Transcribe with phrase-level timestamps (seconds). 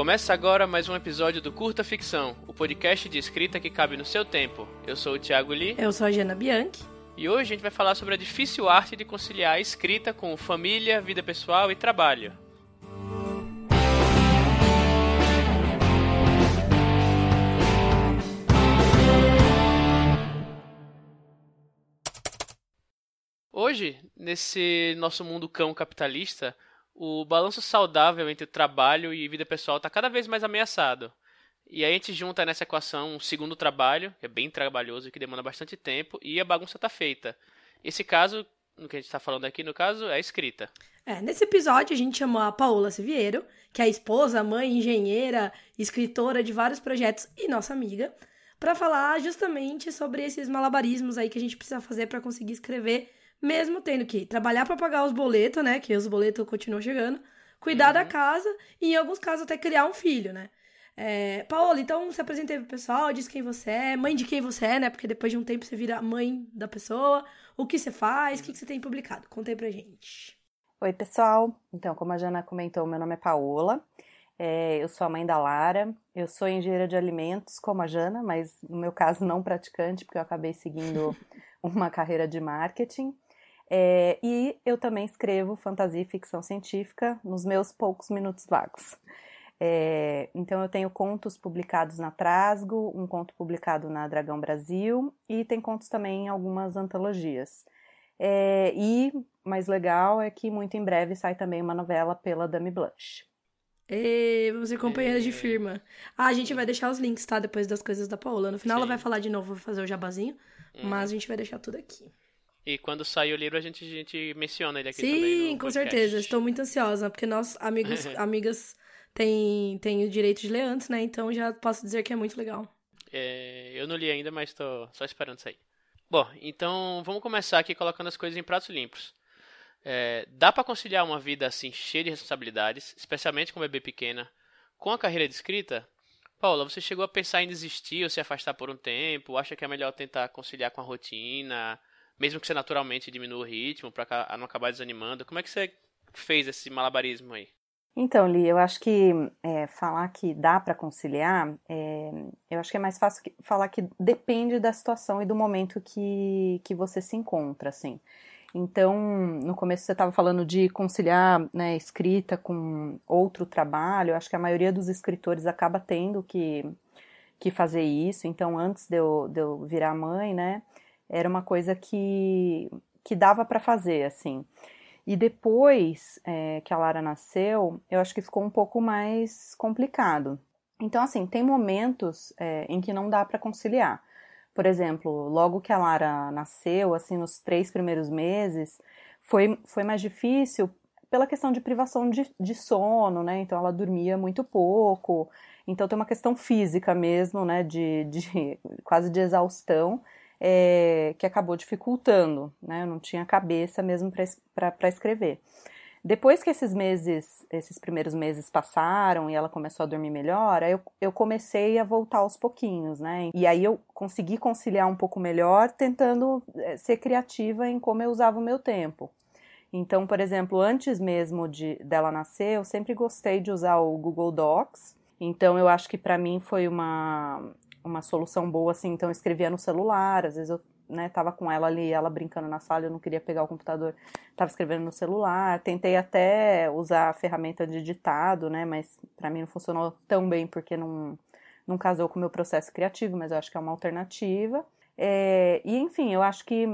[0.00, 4.04] Começa agora mais um episódio do Curta Ficção, o podcast de escrita que cabe no
[4.06, 4.66] seu tempo.
[4.86, 5.74] Eu sou o Thiago Lee.
[5.76, 6.82] Eu sou a Jana Bianchi.
[7.18, 10.34] E hoje a gente vai falar sobre a difícil arte de conciliar a escrita com
[10.38, 12.32] família, vida pessoal e trabalho.
[23.52, 26.56] Hoje, nesse nosso mundo cão capitalista,
[27.02, 31.10] o balanço saudável entre trabalho e vida pessoal está cada vez mais ameaçado.
[31.66, 35.10] E aí a gente junta nessa equação um segundo trabalho, que é bem trabalhoso e
[35.10, 37.34] que demanda bastante tempo, e a bagunça está feita.
[37.82, 38.44] Esse caso,
[38.76, 40.68] no que a gente está falando aqui, no caso, é a escrita.
[41.06, 46.42] É, nesse episódio a gente chamou a Paola Siviero, que é esposa, mãe, engenheira, escritora
[46.42, 48.14] de vários projetos e nossa amiga,
[48.58, 53.10] para falar justamente sobre esses malabarismos aí que a gente precisa fazer para conseguir escrever
[53.40, 55.80] mesmo tendo que trabalhar para pagar os boletos, né?
[55.80, 57.20] Que os boletos continuam chegando,
[57.58, 57.94] cuidar uhum.
[57.94, 58.48] da casa
[58.80, 60.50] e, em alguns casos, até criar um filho, né?
[60.96, 64.66] É, Paola, então se apresentei pro pessoal, diz quem você é, mãe de quem você
[64.66, 64.90] é, né?
[64.90, 67.24] Porque depois de um tempo você vira mãe da pessoa.
[67.56, 69.28] O que você faz, o que, que você tem publicado?
[69.28, 70.38] Conta aí pra gente.
[70.80, 71.54] Oi, pessoal.
[71.72, 73.84] Então, como a Jana comentou, meu nome é Paola.
[74.38, 75.94] É, eu sou a mãe da Lara.
[76.14, 80.16] Eu sou engenheira de alimentos, como a Jana, mas no meu caso não praticante, porque
[80.16, 81.14] eu acabei seguindo
[81.62, 83.14] uma carreira de marketing.
[83.72, 88.98] É, e eu também escrevo fantasia e ficção científica nos meus poucos minutos vagos.
[89.60, 95.44] É, então eu tenho contos publicados na Trasgo, um conto publicado na Dragão Brasil e
[95.44, 97.64] tem contos também em algumas antologias.
[98.18, 99.12] É, e
[99.44, 103.24] mais legal é que muito em breve sai também uma novela pela Dami Blush.
[103.88, 105.82] E vamos ser companheiras de firma.
[106.16, 107.38] Ah, a gente vai deixar os links, tá?
[107.38, 108.50] Depois das coisas da Paola.
[108.50, 108.82] No final Sim.
[108.82, 110.36] ela vai falar de novo, vou fazer o jabazinho,
[110.76, 110.88] hum.
[110.88, 112.10] mas a gente vai deixar tudo aqui.
[112.64, 115.48] E quando sair o livro, a gente, a gente menciona ele aqui Sim, também.
[115.48, 116.18] Sim, com certeza.
[116.18, 118.76] Estou muito ansiosa, porque nós, amigos, amigas,
[119.14, 121.02] têm, têm o direito de ler antes, né?
[121.02, 122.66] Então já posso dizer que é muito legal.
[123.12, 125.58] É, eu não li ainda, mas estou só esperando sair.
[126.08, 129.14] Bom, então vamos começar aqui colocando as coisas em pratos limpos.
[129.82, 134.30] É, dá para conciliar uma vida assim cheia de responsabilidades, especialmente com bebê pequena,
[134.76, 135.88] com a carreira de escrita?
[136.38, 139.36] Paula, você chegou a pensar em desistir ou se afastar por um tempo?
[139.36, 141.78] Acha que é melhor tentar conciliar com a rotina?
[142.20, 145.24] Mesmo que você naturalmente diminua o ritmo para não acabar desanimando.
[145.24, 145.72] Como é que você
[146.12, 147.48] fez esse malabarismo aí?
[147.96, 149.12] Então, Li, eu acho que
[149.42, 152.10] é, falar que dá para conciliar, é,
[152.48, 155.80] eu acho que é mais fácil que, falar que depende da situação e do momento
[155.80, 157.98] que, que você se encontra, assim.
[158.54, 158.96] Então,
[159.42, 164.36] no começo você estava falando de conciliar né, escrita com outro trabalho, eu acho que
[164.36, 166.64] a maioria dos escritores acaba tendo que,
[167.38, 168.26] que fazer isso.
[168.26, 170.62] Então, antes de eu, de eu virar mãe, né,
[171.10, 172.70] era uma coisa que,
[173.04, 174.44] que dava para fazer, assim.
[175.06, 180.38] E depois é, que a Lara nasceu, eu acho que ficou um pouco mais complicado.
[180.80, 184.02] Então, assim, tem momentos é, em que não dá para conciliar.
[184.54, 188.80] Por exemplo, logo que a Lara nasceu, assim, nos três primeiros meses,
[189.22, 190.70] foi, foi mais difícil
[191.10, 193.40] pela questão de privação de, de sono, né?
[193.40, 195.28] Então, ela dormia muito pouco.
[195.66, 197.62] Então, tem uma questão física mesmo, né?
[197.62, 200.00] De, de quase de exaustão
[200.40, 202.82] é, que acabou dificultando, né?
[202.82, 205.40] Eu não tinha cabeça mesmo para escrever.
[206.02, 210.72] Depois que esses meses, esses primeiros meses passaram e ela começou a dormir melhor, aí
[210.72, 213.28] eu, eu comecei a voltar aos pouquinhos, né?
[213.34, 218.10] E aí eu consegui conciliar um pouco melhor, tentando é, ser criativa em como eu
[218.10, 219.10] usava o meu tempo.
[219.70, 224.32] Então, por exemplo, antes mesmo de dela nascer, eu sempre gostei de usar o Google
[224.32, 224.96] Docs.
[225.20, 227.52] Então, eu acho que para mim foi uma
[227.84, 230.60] uma solução boa, assim, então eu escrevia no celular, às vezes eu
[230.90, 233.94] né, tava com ela ali, ela brincando na sala, eu não queria pegar o computador,
[234.36, 239.40] tava escrevendo no celular, tentei até usar a ferramenta de ditado, né, mas para mim
[239.40, 241.18] não funcionou tão bem porque não,
[241.66, 244.64] não casou com o meu processo criativo, mas eu acho que é uma alternativa.
[244.98, 246.66] É, e enfim, eu acho que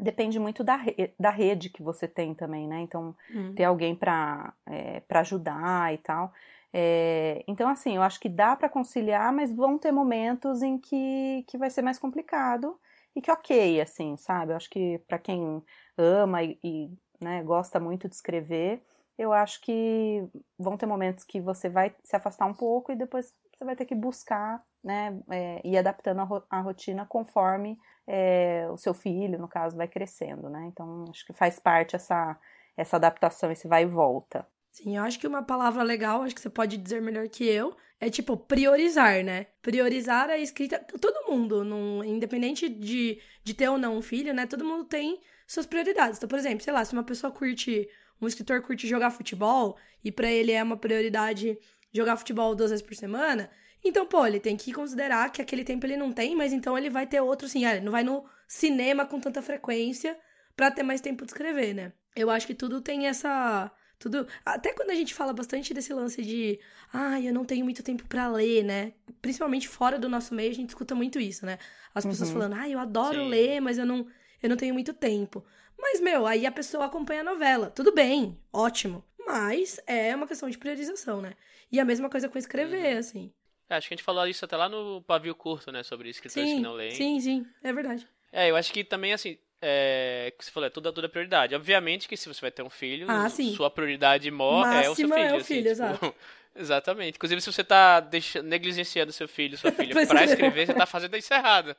[0.00, 3.54] depende muito da, re da rede que você tem também, né, então hum.
[3.54, 6.32] ter alguém para é, ajudar e tal.
[6.76, 11.44] É, então, assim, eu acho que dá para conciliar, mas vão ter momentos em que,
[11.48, 12.78] que vai ser mais complicado
[13.14, 14.52] e que ok, assim, sabe?
[14.52, 15.62] Eu acho que para quem
[15.96, 16.90] ama e, e
[17.22, 18.82] né, gosta muito de escrever,
[19.16, 20.26] eu acho que
[20.58, 23.84] vão ter momentos que você vai se afastar um pouco e depois você vai ter
[23.86, 29.38] que buscar, né, é, ir adaptando a, ro a rotina conforme é, o seu filho,
[29.38, 30.66] no caso, vai crescendo, né?
[30.66, 32.36] Então, acho que faz parte essa,
[32.76, 34.44] essa adaptação, esse vai e volta.
[34.74, 37.76] Sim, eu acho que uma palavra legal, acho que você pode dizer melhor que eu,
[38.00, 39.46] é tipo priorizar, né?
[39.62, 40.80] Priorizar a escrita.
[41.00, 44.48] Todo mundo, não, independente de, de ter ou não um filho, né?
[44.48, 46.18] Todo mundo tem suas prioridades.
[46.18, 47.88] Então, por exemplo, sei lá, se uma pessoa curte,
[48.20, 51.56] um escritor curte jogar futebol e para ele é uma prioridade
[51.92, 53.48] jogar futebol duas vezes por semana.
[53.84, 56.90] Então, pô, ele tem que considerar que aquele tempo ele não tem, mas então ele
[56.90, 60.18] vai ter outro, assim, ah, ele não vai no cinema com tanta frequência
[60.56, 61.92] para ter mais tempo de escrever, né?
[62.16, 63.70] Eu acho que tudo tem essa.
[64.04, 64.28] Tudo.
[64.44, 66.60] Até quando a gente fala bastante desse lance de.
[66.92, 68.92] Ah, eu não tenho muito tempo para ler, né?
[69.22, 71.58] Principalmente fora do nosso meio, a gente escuta muito isso, né?
[71.94, 72.34] As pessoas uhum.
[72.34, 73.28] falando, ah, eu adoro Sim.
[73.30, 74.06] ler, mas eu não,
[74.42, 75.42] eu não tenho muito tempo.
[75.78, 77.70] Mas, meu, aí a pessoa acompanha a novela.
[77.70, 79.02] Tudo bem, ótimo.
[79.26, 81.32] Mas é uma questão de priorização, né?
[81.72, 82.98] E a mesma coisa com escrever, uhum.
[82.98, 83.32] assim.
[83.70, 85.82] É, acho que a gente falou isso até lá no pavio curto, né?
[85.82, 86.90] Sobre escritores sim, que não leem.
[86.90, 88.06] Sim, sim, é verdade.
[88.30, 91.54] É, eu acho que também, assim, é, que você falou, é tudo, tudo é prioridade.
[91.54, 95.08] Obviamente que se você vai ter um filho, ah, sua prioridade maior é o seu
[95.08, 95.18] filho.
[95.18, 95.92] É o filho, assim.
[95.94, 96.14] Tipo,
[96.54, 97.16] exatamente.
[97.16, 101.16] Inclusive, se você tá deixando, negligenciando seu filho, sua filha, pra escrever, você tá fazendo
[101.16, 101.74] isso errado.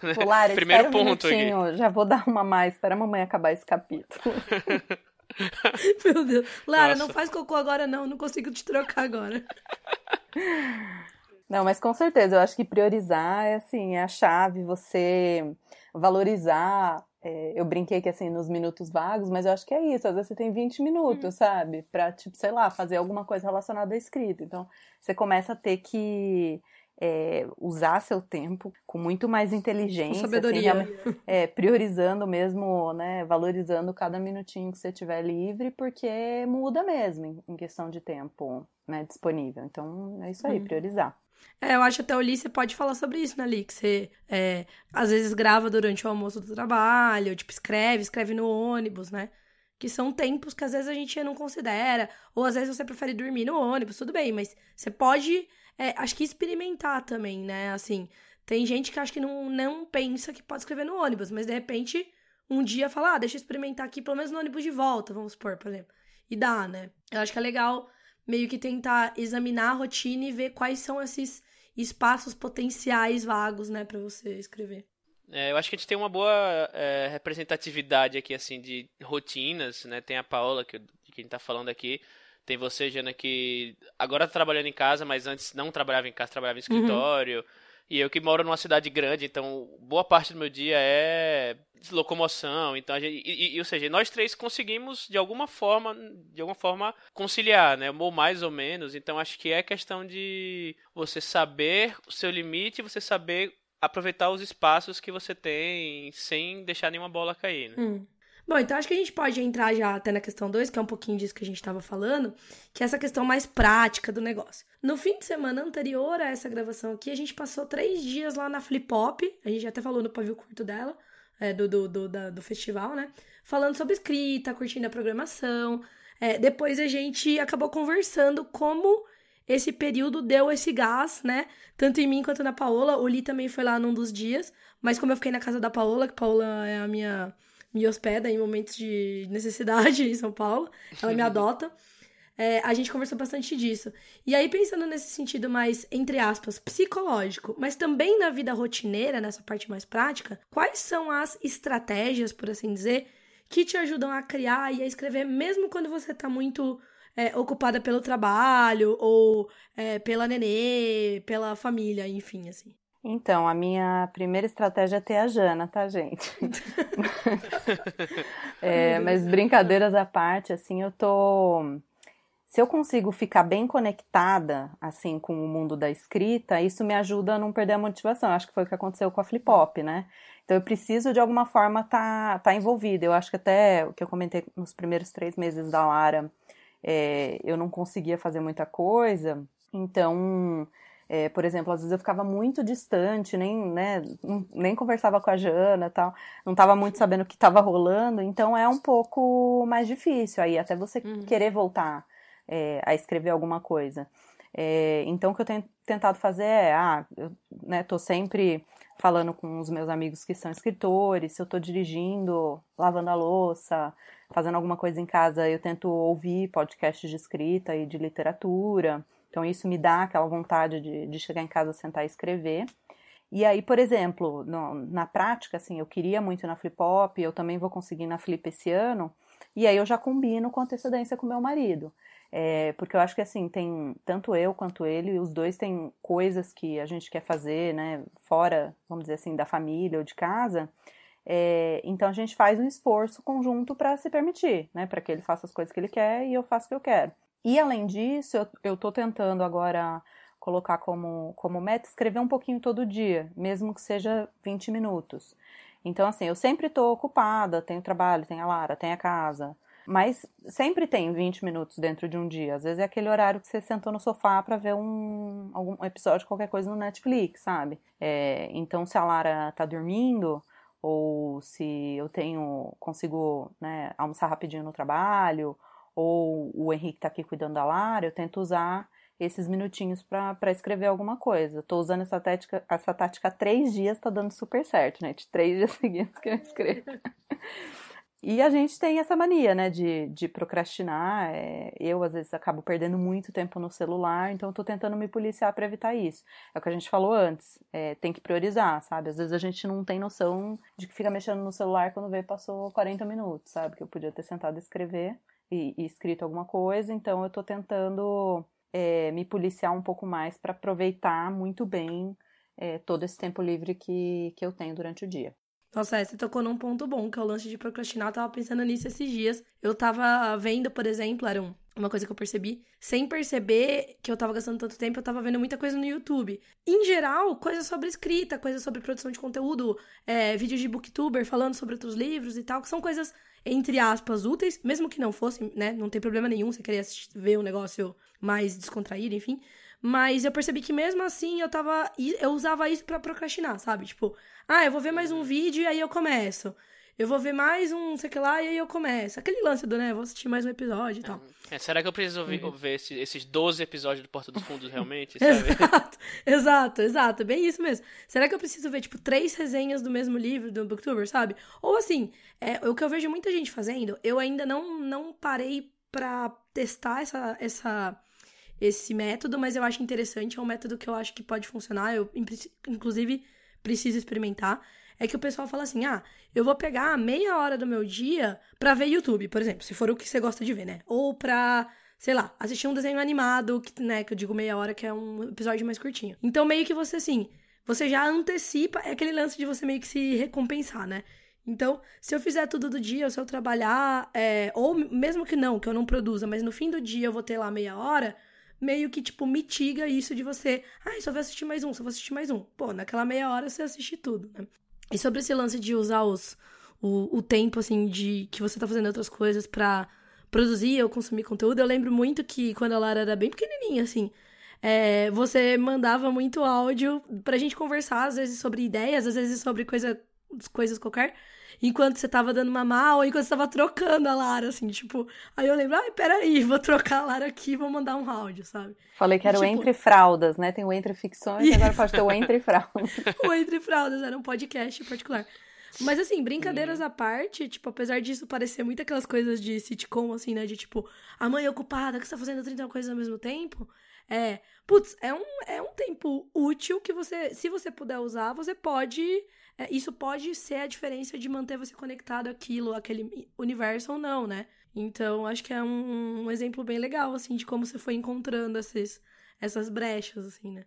[0.26, 1.76] Lara, Primeiro ponto um aqui.
[1.76, 4.34] Já vou dar uma mais, espera a mamãe acabar esse capítulo.
[6.06, 6.48] Meu Deus.
[6.66, 7.06] Lara, Nossa.
[7.06, 9.44] não faz cocô agora não, não consigo te trocar agora.
[11.50, 15.44] Não, mas com certeza, eu acho que priorizar é assim, é a chave, você
[15.92, 17.04] valorizar.
[17.26, 20.06] É, eu brinquei que assim, nos minutos vagos, mas eu acho que é isso.
[20.06, 21.30] Às vezes você tem 20 minutos, uhum.
[21.32, 21.82] sabe?
[21.90, 24.44] Pra, tipo, sei lá, fazer alguma coisa relacionada à escrita.
[24.44, 24.68] Então,
[25.00, 26.62] você começa a ter que
[27.00, 33.24] é, usar seu tempo com muito mais inteligência, com sabedoria, assim, é, priorizando mesmo, né,
[33.24, 38.64] valorizando cada minutinho que você tiver livre, porque muda mesmo em, em questão de tempo,
[38.86, 39.64] né, disponível.
[39.64, 40.64] Então é isso aí, hum.
[40.64, 41.18] priorizar.
[41.60, 43.64] É, eu acho até o você pode falar sobre isso, né, Lee?
[43.64, 48.48] Que você, é, às vezes, grava durante o almoço do trabalho, tipo, escreve, escreve no
[48.48, 49.30] ônibus, né?
[49.78, 53.14] Que são tempos que às vezes a gente não considera, ou às vezes você prefere
[53.14, 55.48] dormir no ônibus, tudo bem, mas você pode,
[55.78, 57.72] é, acho que experimentar também, né?
[57.72, 58.08] Assim,
[58.44, 61.52] tem gente que acha que não, não pensa que pode escrever no ônibus, mas de
[61.52, 62.06] repente,
[62.48, 65.32] um dia fala, ah, deixa eu experimentar aqui, pelo menos no ônibus de volta, vamos
[65.32, 65.94] supor, por exemplo.
[66.30, 66.90] E dá, né?
[67.10, 67.88] Eu acho que é legal
[68.26, 71.42] meio que tentar examinar a rotina e ver quais são esses
[71.76, 74.86] espaços potenciais vagos, né, para você escrever.
[75.30, 79.84] É, eu acho que a gente tem uma boa é, representatividade aqui, assim, de rotinas,
[79.84, 80.00] né?
[80.00, 82.00] Tem a Paola, que, de quem tá falando aqui.
[82.44, 86.30] Tem você, Jana, que agora tá trabalhando em casa, mas antes não trabalhava em casa,
[86.30, 86.76] trabalhava em uhum.
[86.76, 87.38] escritório.
[87.38, 87.44] Uhum.
[87.88, 91.56] E eu que moro numa cidade grande, então boa parte do meu dia é
[91.90, 92.76] locomoção.
[92.76, 95.94] Então, gente, e, e, ou seja, nós três conseguimos de alguma forma,
[96.32, 97.90] de alguma forma conciliar, né?
[97.90, 98.94] Ou mais ou menos.
[98.94, 104.40] Então, acho que é questão de você saber o seu limite, você saber aproveitar os
[104.40, 107.70] espaços que você tem sem deixar nenhuma bola cair.
[107.70, 107.76] Né?
[107.78, 108.06] Hum.
[108.48, 110.82] Bom, então acho que a gente pode entrar já até na questão 2, que é
[110.82, 112.32] um pouquinho disso que a gente estava falando,
[112.72, 114.64] que é essa questão mais prática do negócio.
[114.80, 118.48] No fim de semana anterior a essa gravação aqui, a gente passou três dias lá
[118.48, 120.96] na Flip Pop, a gente até falou no pavio curto dela,
[121.40, 123.10] é, do, do, do, da, do festival, né?
[123.42, 125.82] Falando sobre escrita, curtindo a programação.
[126.20, 129.04] É, depois a gente acabou conversando como
[129.48, 131.46] esse período deu esse gás, né?
[131.76, 132.96] Tanto em mim quanto na Paola.
[132.96, 135.68] O Li também foi lá num dos dias, mas como eu fiquei na casa da
[135.68, 137.34] Paola, que Paola é a minha
[137.76, 140.70] me hospeda em momentos de necessidade em São Paulo,
[141.02, 141.70] ela me adota.
[142.38, 143.92] É, a gente conversou bastante disso.
[144.26, 149.42] E aí, pensando nesse sentido mais, entre aspas, psicológico, mas também na vida rotineira, nessa
[149.42, 153.08] parte mais prática, quais são as estratégias, por assim dizer,
[153.48, 156.80] que te ajudam a criar e a escrever, mesmo quando você tá muito
[157.14, 162.74] é, ocupada pelo trabalho, ou é, pela nenê, pela família, enfim, assim?
[163.08, 166.28] Então, a minha primeira estratégia é ter a Jana, tá, gente?
[168.60, 171.78] é, mas brincadeiras à parte, assim, eu tô.
[172.46, 177.34] Se eu consigo ficar bem conectada, assim, com o mundo da escrita, isso me ajuda
[177.34, 178.30] a não perder a motivação.
[178.30, 180.06] Acho que foi o que aconteceu com a Flip Hop, né?
[180.44, 183.06] Então, eu preciso, de alguma forma, estar tá, tá envolvida.
[183.06, 186.28] Eu acho que até o que eu comentei nos primeiros três meses da Lara,
[186.82, 189.46] é, eu não conseguia fazer muita coisa.
[189.72, 190.66] Então,
[191.08, 194.02] é, por exemplo, às vezes eu ficava muito distante, nem, né,
[194.52, 198.56] nem conversava com a Jana tal, não estava muito sabendo o que estava rolando, então
[198.56, 201.24] é um pouco mais difícil aí, até você uhum.
[201.24, 202.04] querer voltar
[202.48, 204.08] é, a escrever alguma coisa.
[204.52, 207.30] É, então, o que eu tenho tentado fazer é, ah, eu
[207.62, 208.64] né, tô sempre
[208.98, 213.92] falando com os meus amigos que são escritores, se eu estou dirigindo, lavando a louça,
[214.32, 219.04] fazendo alguma coisa em casa, eu tento ouvir podcasts de escrita e de literatura.
[219.36, 222.64] Então, isso me dá aquela vontade de, de chegar em casa, sentar e escrever.
[223.30, 227.30] E aí, por exemplo, no, na prática, assim, eu queria muito na Flip Hop, eu
[227.34, 229.12] também vou conseguir na Flip esse ano,
[229.54, 231.92] e aí eu já combino com antecedência com meu marido.
[232.32, 236.50] É, porque eu acho que assim, tem tanto eu quanto ele, os dois têm coisas
[236.50, 240.66] que a gente quer fazer, né, fora, vamos dizer assim, da família ou de casa.
[241.26, 245.20] É, então a gente faz um esforço conjunto para se permitir, né, para que ele
[245.20, 247.12] faça as coisas que ele quer e eu faço o que eu quero.
[247.46, 250.02] E além disso, eu, tô tentando agora
[250.40, 255.32] colocar como, como meta escrever um pouquinho todo dia, mesmo que seja 20 minutos.
[255.84, 259.56] Então, assim, eu sempre estou ocupada, tenho trabalho, tenho a Lara, tenho a casa.
[259.86, 262.56] Mas sempre tem 20 minutos dentro de um dia.
[262.56, 266.26] Às vezes é aquele horário que você sentou no sofá para ver um, algum episódio,
[266.26, 267.78] qualquer coisa no Netflix, sabe?
[268.00, 270.42] É, então, se a Lara tá dormindo,
[270.82, 275.56] ou se eu tenho, consigo né, almoçar rapidinho no trabalho,
[275.96, 278.86] ou o Henrique tá aqui cuidando da Lara, eu tento usar
[279.18, 281.62] esses minutinhos para escrever alguma coisa.
[281.62, 285.14] Tô usando essa tática, essa tática há três dias, tá dando super certo, né?
[285.14, 286.84] De três dias seguidos que eu escrevo.
[288.22, 291.30] E a gente tem essa mania, né, de, de procrastinar.
[291.32, 295.52] É, eu, às vezes, acabo perdendo muito tempo no celular, então estou tentando me policiar
[295.52, 296.24] para evitar isso.
[296.54, 299.10] É o que a gente falou antes, é, tem que priorizar, sabe?
[299.10, 302.22] Às vezes a gente não tem noção de que fica mexendo no celular quando vê
[302.22, 303.76] passou 40 minutos, sabe?
[303.76, 305.16] Que eu podia ter sentado a escrever
[305.50, 310.36] e, e escrito alguma coisa, então eu estou tentando é, me policiar um pouco mais
[310.36, 312.16] para aproveitar muito bem
[312.56, 315.34] é, todo esse tempo livre que, que eu tenho durante o dia.
[315.74, 318.08] Nossa, você tocou num ponto bom, que é o lance de procrastinar.
[318.08, 319.44] Eu tava pensando nisso esses dias.
[319.60, 324.10] Eu tava vendo, por exemplo, era um, uma coisa que eu percebi, sem perceber que
[324.10, 326.40] eu tava gastando tanto tempo, eu tava vendo muita coisa no YouTube.
[326.66, 331.54] Em geral, coisas sobre escrita, coisas sobre produção de conteúdo, é, vídeos de booktuber falando
[331.54, 333.12] sobre outros livros e tal, que são coisas,
[333.46, 335.72] entre aspas, úteis, mesmo que não fossem, né?
[335.72, 339.40] Não tem problema nenhum você querer assistir, ver um negócio mais descontraído, enfim.
[339.80, 341.90] Mas eu percebi que mesmo assim eu tava.
[342.20, 343.86] Eu usava isso para procrastinar, sabe?
[343.86, 344.16] Tipo,
[344.48, 346.54] ah, eu vou ver mais um vídeo e aí eu começo.
[346.98, 349.20] Eu vou ver mais um, sei que lá, e aí eu começo.
[349.20, 349.92] Aquele lance do, né?
[349.92, 351.20] Vou assistir mais um episódio e tal.
[351.50, 352.50] É, será que eu preciso ver, uhum.
[352.52, 355.18] ver esses, esses 12 episódios do Porta dos Fundos realmente?
[355.20, 357.24] exato, exato, exato.
[357.24, 357.84] Bem isso mesmo.
[358.08, 361.36] Será que eu preciso ver, tipo, três resenhas do mesmo livro do Booktuber, sabe?
[361.60, 362.10] Ou assim,
[362.40, 367.02] é, o que eu vejo muita gente fazendo, eu ainda não, não parei pra testar
[367.02, 368.02] essa, essa
[368.58, 371.94] esse método, mas eu acho interessante, é um método que eu acho que pode funcionar,
[371.94, 372.10] eu
[372.66, 373.22] inclusive
[373.62, 374.62] preciso experimentar.
[374.98, 376.02] É que o pessoal fala assim: "Ah,
[376.34, 379.90] eu vou pegar meia hora do meu dia para ver YouTube, por exemplo, se for
[379.90, 380.80] o que você gosta de ver, né?
[380.86, 384.74] Ou pra sei lá, assistir um desenho animado, que, né, que eu digo meia hora,
[384.74, 386.16] que é um episódio mais curtinho.
[386.22, 387.28] Então, meio que você, assim,
[387.64, 391.04] você já antecipa, é aquele lance de você meio que se recompensar, né?
[391.46, 395.60] Então, se eu fizer tudo do dia, se eu trabalhar, é, ou mesmo que não,
[395.60, 398.16] que eu não produza, mas no fim do dia eu vou ter lá meia hora,
[398.60, 400.64] meio que, tipo, mitiga isso de você.
[400.84, 402.40] Ah, só vou assistir mais um, só vou assistir mais um.
[402.40, 404.46] Pô, naquela meia hora você assiste tudo, né?
[404.92, 406.36] E sobre esse lance de usar os,
[406.80, 409.88] o, o tempo, assim, de que você tá fazendo outras coisas pra
[410.30, 414.10] produzir ou consumir conteúdo, eu lembro muito que quando a Lara era bem pequenininha, assim,
[414.62, 419.64] é, você mandava muito áudio pra gente conversar, às vezes sobre ideias, às vezes sobre
[419.64, 420.00] coisa,
[420.52, 421.14] coisas qualquer
[421.62, 425.06] enquanto você tava dando mamar ou enquanto você tava trocando a Lara, assim, tipo.
[425.36, 428.76] Aí eu lembro, ai, peraí, vou trocar a Lara aqui vou mandar um áudio, sabe?
[428.94, 429.48] Falei que era tipo...
[429.48, 430.52] o Entre Fraldas, né?
[430.52, 432.90] Tem o Entre Ficções e agora pode ter o Entre Fraldas.
[433.24, 435.26] o Entre Fraldas era um podcast particular.
[435.80, 440.34] Mas assim, brincadeiras à parte, tipo, apesar disso parecer muito aquelas coisas de sitcom, assim,
[440.34, 440.46] né?
[440.46, 443.68] De tipo, a mãe ocupada, que você tá fazendo 30 coisas ao mesmo tempo.
[444.08, 448.54] É, putz, é um, é um tempo útil que você, se você puder usar, você
[448.54, 449.02] pode
[449.58, 454.26] é, isso pode ser a diferença de manter você conectado àquilo, aquele universo ou não,
[454.26, 454.46] né?
[454.74, 458.58] Então, acho que é um, um exemplo bem legal, assim, de como você foi encontrando
[458.58, 459.02] esses,
[459.40, 460.66] essas brechas, assim, né?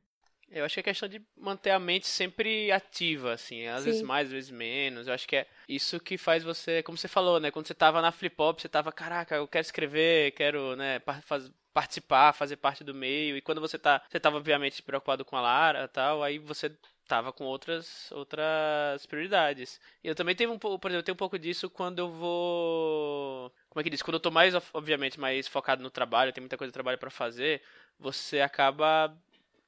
[0.52, 3.86] Eu acho que é questão de manter a mente sempre ativa, assim, às Sim.
[3.86, 5.08] vezes mais, às vezes menos.
[5.08, 7.52] Eu acho que é isso que faz você, como você falou, né?
[7.52, 11.52] Quando você tava na flip hop, você tava, caraca, eu quero escrever, quero, né, faz,
[11.72, 13.38] participar, fazer parte do meio.
[13.38, 16.76] E quando você tá, você tava obviamente preocupado com a Lara, tal, aí você
[17.10, 19.82] tava com outras outras prioridades.
[20.04, 22.10] E eu também tenho um pouco, por exemplo, eu tenho um pouco disso quando eu
[22.10, 26.42] vou, como é que diz, quando eu tô mais obviamente mais focado no trabalho, tem
[26.42, 27.64] muita coisa de trabalho para fazer,
[28.00, 29.12] você acaba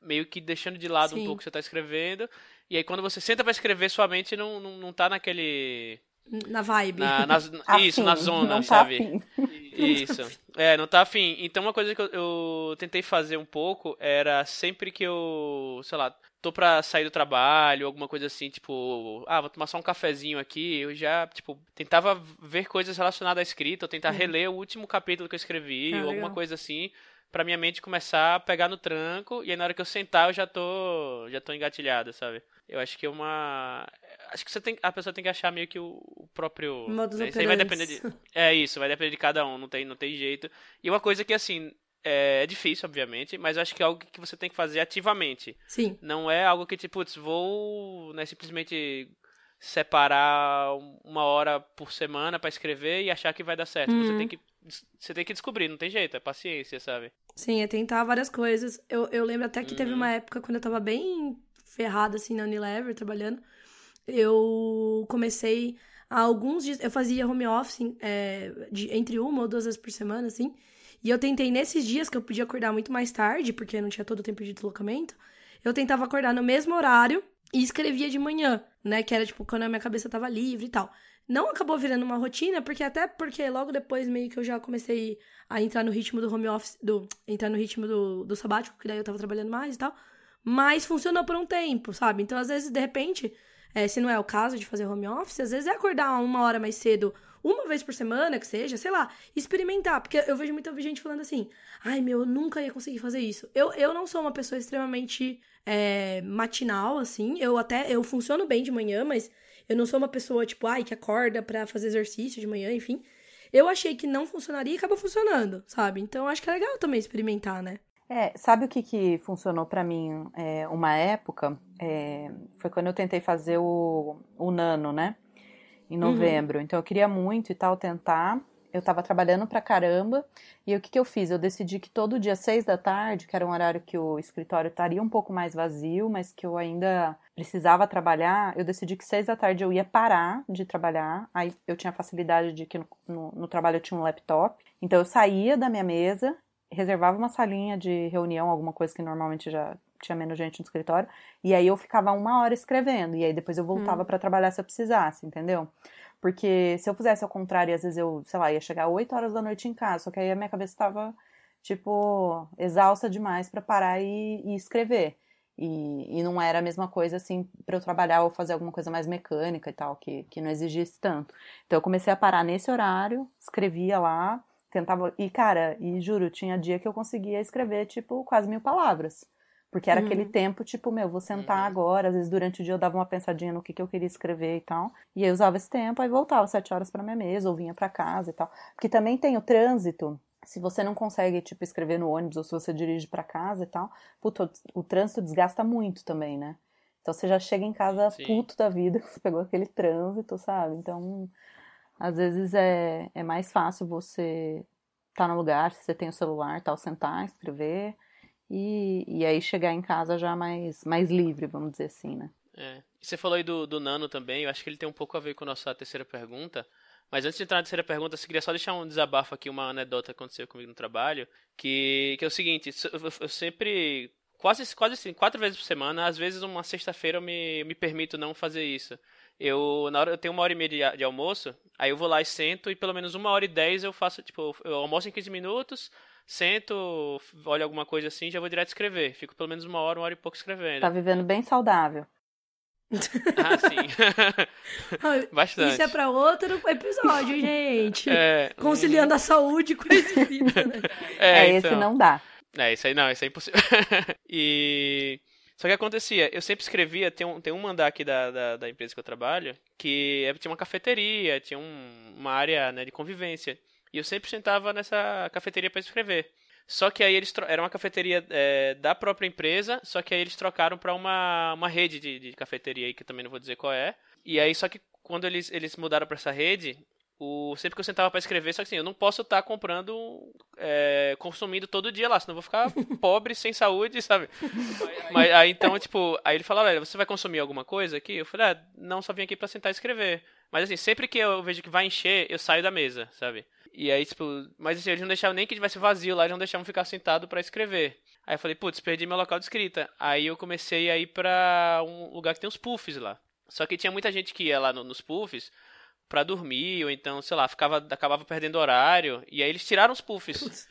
[0.02, 1.22] meio que deixando de lado Sim.
[1.22, 2.30] um pouco o que você tá escrevendo.
[2.70, 6.00] E aí quando você senta para escrever, sua mente não, não, não tá naquele
[6.48, 7.00] na vibe.
[7.00, 7.38] Na, na,
[7.80, 9.22] isso, na zona, não tá sabe?
[9.36, 9.44] Tá
[9.76, 10.40] isso.
[10.56, 11.38] É, não tá afim.
[11.40, 15.98] Então uma coisa que eu, eu, tentei fazer um pouco era sempre que eu, sei
[15.98, 19.82] lá, tô pra sair do trabalho, alguma coisa assim, tipo, ah, vou tomar só um
[19.82, 24.18] cafezinho aqui, eu já, tipo, tentava ver coisas relacionadas à escrita, ou tentar uhum.
[24.18, 26.90] reler o último capítulo que eu escrevi, ah, ou alguma coisa assim,
[27.32, 30.30] pra minha mente começar a pegar no tranco, e aí na hora que eu sentar
[30.30, 32.42] eu já tô, já tô engatilhada, sabe?
[32.68, 33.88] Eu acho que é uma...
[34.32, 36.88] Acho que você tem, a pessoa tem que achar meio que o, o próprio...
[36.90, 37.28] Modus né?
[37.30, 38.02] Isso aí vai depender de...
[38.34, 40.50] É isso, vai depender de cada um, não tem, não tem jeito.
[40.84, 41.72] E uma coisa que, assim,
[42.04, 44.80] é, é, difícil, obviamente, mas eu acho que é algo que você tem que fazer
[44.80, 45.58] ativamente.
[45.68, 45.98] Sim.
[46.02, 49.10] Não é algo que, tipo, putz, vou né, simplesmente
[49.60, 53.92] separar uma hora por semana para escrever e achar que vai dar certo.
[53.92, 54.04] Uhum.
[54.04, 54.40] Você tem que
[55.00, 57.12] você tem que descobrir, não tem jeito, é paciência, sabe?
[57.36, 58.80] Sim, é tentar várias coisas.
[58.90, 59.78] Eu, eu lembro até que uhum.
[59.78, 63.42] teve uma época quando eu tava bem ferrada assim na Unilever trabalhando,
[64.08, 65.78] eu comecei
[66.10, 69.92] há alguns dias, eu fazia home office é, de, entre uma ou duas vezes por
[69.92, 70.54] semana, assim.
[71.04, 74.06] E eu tentei nesses dias que eu podia acordar muito mais tarde, porque não tinha
[74.06, 75.16] todo o tempo de deslocamento,
[75.64, 77.24] eu tentava acordar no mesmo horário
[77.54, 79.02] e escrevia de manhã, né?
[79.02, 80.92] Que era tipo quando a minha cabeça tava livre e tal.
[81.32, 85.18] Não acabou virando uma rotina, porque até porque logo depois meio que eu já comecei
[85.50, 88.86] a entrar no ritmo do home office, do entrar no ritmo do, do sabático, que
[88.86, 89.96] daí eu tava trabalhando mais e tal.
[90.44, 92.22] Mas funcionou por um tempo, sabe?
[92.22, 93.34] Então, às vezes, de repente,
[93.74, 96.42] é, se não é o caso de fazer home office, às vezes é acordar uma
[96.42, 100.02] hora mais cedo, uma vez por semana, que seja, sei lá, experimentar.
[100.02, 101.50] Porque eu vejo muita gente falando assim,
[101.82, 103.50] ai meu, eu nunca ia conseguir fazer isso.
[103.56, 107.40] Eu, eu não sou uma pessoa extremamente é, matinal, assim.
[107.40, 109.32] Eu até, eu funciono bem de manhã, mas
[109.72, 113.02] eu não sou uma pessoa, tipo, ai, que acorda para fazer exercício de manhã, enfim.
[113.52, 116.02] Eu achei que não funcionaria e acabou funcionando, sabe?
[116.02, 117.80] Então acho que é legal também experimentar, né?
[118.10, 121.58] É, sabe o que, que funcionou para mim é, uma época?
[121.80, 125.16] É, foi quando eu tentei fazer o, o nano, né?
[125.90, 126.12] Em uhum.
[126.12, 126.58] novembro.
[126.58, 126.64] Uhum.
[126.66, 128.42] Então eu queria muito e tal tentar.
[128.74, 130.26] Eu tava trabalhando pra caramba.
[130.66, 131.30] E o que, que eu fiz?
[131.30, 134.70] Eu decidi que todo dia, seis da tarde, que era um horário que o escritório
[134.70, 139.26] estaria um pouco mais vazio, mas que eu ainda precisava trabalhar, eu decidi que seis
[139.26, 141.30] da tarde eu ia parar de trabalhar.
[141.34, 144.64] Aí eu tinha facilidade de que no, no, no trabalho eu tinha um laptop.
[144.82, 146.38] Então eu saía da minha mesa
[146.72, 151.08] reservava uma salinha de reunião, alguma coisa que normalmente já tinha menos gente no escritório,
[151.44, 154.06] e aí eu ficava uma hora escrevendo, e aí depois eu voltava hum.
[154.06, 155.68] para trabalhar se eu precisasse, entendeu?
[156.22, 159.34] Porque se eu fizesse ao contrário, às vezes eu, sei lá, ia chegar 8 horas
[159.34, 161.14] da noite em casa, só que aí a minha cabeça estava,
[161.64, 165.18] tipo, exausta demais para parar e, e escrever.
[165.58, 168.90] E, e, não era a mesma coisa assim para eu trabalhar ou fazer alguma coisa
[168.90, 171.34] mais mecânica e tal, que, que não exigisse tanto.
[171.68, 175.14] Então eu comecei a parar nesse horário, escrevia lá, tentava.
[175.18, 179.26] E, cara, e juro, tinha dia que eu conseguia escrever, tipo, quase mil palavras.
[179.72, 180.06] Porque era uhum.
[180.06, 181.66] aquele tempo, tipo, meu, vou sentar uhum.
[181.66, 182.10] agora.
[182.10, 184.58] Às vezes durante o dia eu dava uma pensadinha no que, que eu queria escrever
[184.58, 184.92] e tal.
[185.16, 187.88] E aí usava esse tempo, aí voltava sete horas para minha mesa, ou vinha para
[187.88, 188.52] casa e tal.
[188.76, 190.20] Porque também tem o trânsito.
[190.44, 193.68] Se você não consegue, tipo, escrever no ônibus ou se você dirige para casa e
[193.68, 196.58] tal, puto, o trânsito desgasta muito também, né?
[197.02, 198.26] Então você já chega em casa Sim.
[198.26, 200.76] puto da vida, você pegou aquele trânsito, sabe?
[200.76, 201.30] Então
[201.98, 204.66] às vezes é, é mais fácil você
[205.12, 207.96] estar tá no lugar, se você tem o celular, tal, sentar, escrever
[208.52, 212.30] e, e aí chegar em casa já mais, mais livre, vamos dizer assim, né?
[212.58, 212.84] É.
[213.00, 215.20] Você falou aí do, do Nano também, eu acho que ele tem um pouco a
[215.22, 216.68] ver com a nossa terceira pergunta.
[217.10, 219.70] Mas antes de entrar na terceira pergunta, eu queria só deixar um desabafo aqui, uma
[219.70, 222.72] anedota que aconteceu comigo no trabalho, que, que é o seguinte,
[223.20, 227.64] eu, sempre, quase, quase assim, quatro vezes por semana, às vezes uma sexta-feira eu me,
[227.64, 228.98] me permito não fazer isso
[229.42, 232.08] eu na hora eu tenho uma hora e meia de, de, almoço, aí eu vou
[232.08, 235.10] lá e sento e pelo menos uma hora e dez eu faço, tipo, eu almoço
[235.10, 235.92] em 15 minutos,
[236.32, 239.14] sento, olho alguma coisa assim já vou direto escrever.
[239.14, 240.82] Fico pelo menos uma hora, uma hora e pouco escrevendo.
[240.82, 242.06] Tá vivendo bem saudável.
[243.38, 245.28] Ah, sim.
[245.32, 245.74] Bastante.
[245.74, 248.10] Isso é pra outro episódio, gente.
[248.10, 249.16] É, Conciliando hum...
[249.16, 250.82] a saúde com a vida, né?
[251.18, 251.72] É, é então.
[251.72, 252.22] esse não dá.
[252.58, 253.62] É, isso aí não, isso é impossível.
[254.30, 255.22] e
[255.56, 258.70] só que acontecia, eu sempre escrevia, tem um, tem um andar aqui da, da, da
[258.70, 262.92] empresa que eu trabalho, que é, tinha uma cafeteria, tinha um, uma área né, de
[262.92, 263.58] convivência.
[263.94, 266.32] E eu sempre sentava nessa cafeteria para escrever.
[266.68, 270.36] Só que aí eles era uma cafeteria é, da própria empresa, só que aí eles
[270.36, 273.74] trocaram para uma, uma rede de, de cafeteria aí, que também não vou dizer qual
[273.74, 273.96] é.
[274.26, 276.78] E aí, só que quando eles, eles mudaram para essa rede,
[277.20, 279.48] o, sempre que eu sentava para escrever, só que assim, eu não posso estar tá
[279.48, 284.30] comprando, é, consumindo todo dia lá, senão eu vou ficar pobre, sem saúde, sabe?
[285.12, 288.14] Mas aí então, tipo, aí ele falava, você vai consumir alguma coisa aqui?
[288.14, 290.24] Eu falei, ah, não, só vim aqui para sentar e escrever.
[290.52, 293.46] Mas assim, sempre que eu vejo que vai encher, eu saio da mesa, sabe?
[293.74, 294.24] E aí, tipo,
[294.58, 297.28] mas assim, eles não deixavam nem que tivesse vazio lá, eles não deixavam ficar sentado
[297.28, 298.00] para escrever.
[298.26, 299.90] Aí eu falei, putz, perdi meu local de escrita.
[300.00, 303.20] Aí eu comecei a ir pra um lugar que tem uns puffs lá.
[303.48, 305.52] Só que tinha muita gente que ia lá no, nos puffs
[306.08, 309.24] para dormir, ou então, sei lá, ficava, acabava perdendo horário.
[309.32, 310.42] E aí eles tiraram os puffs.
[310.42, 310.68] Putz.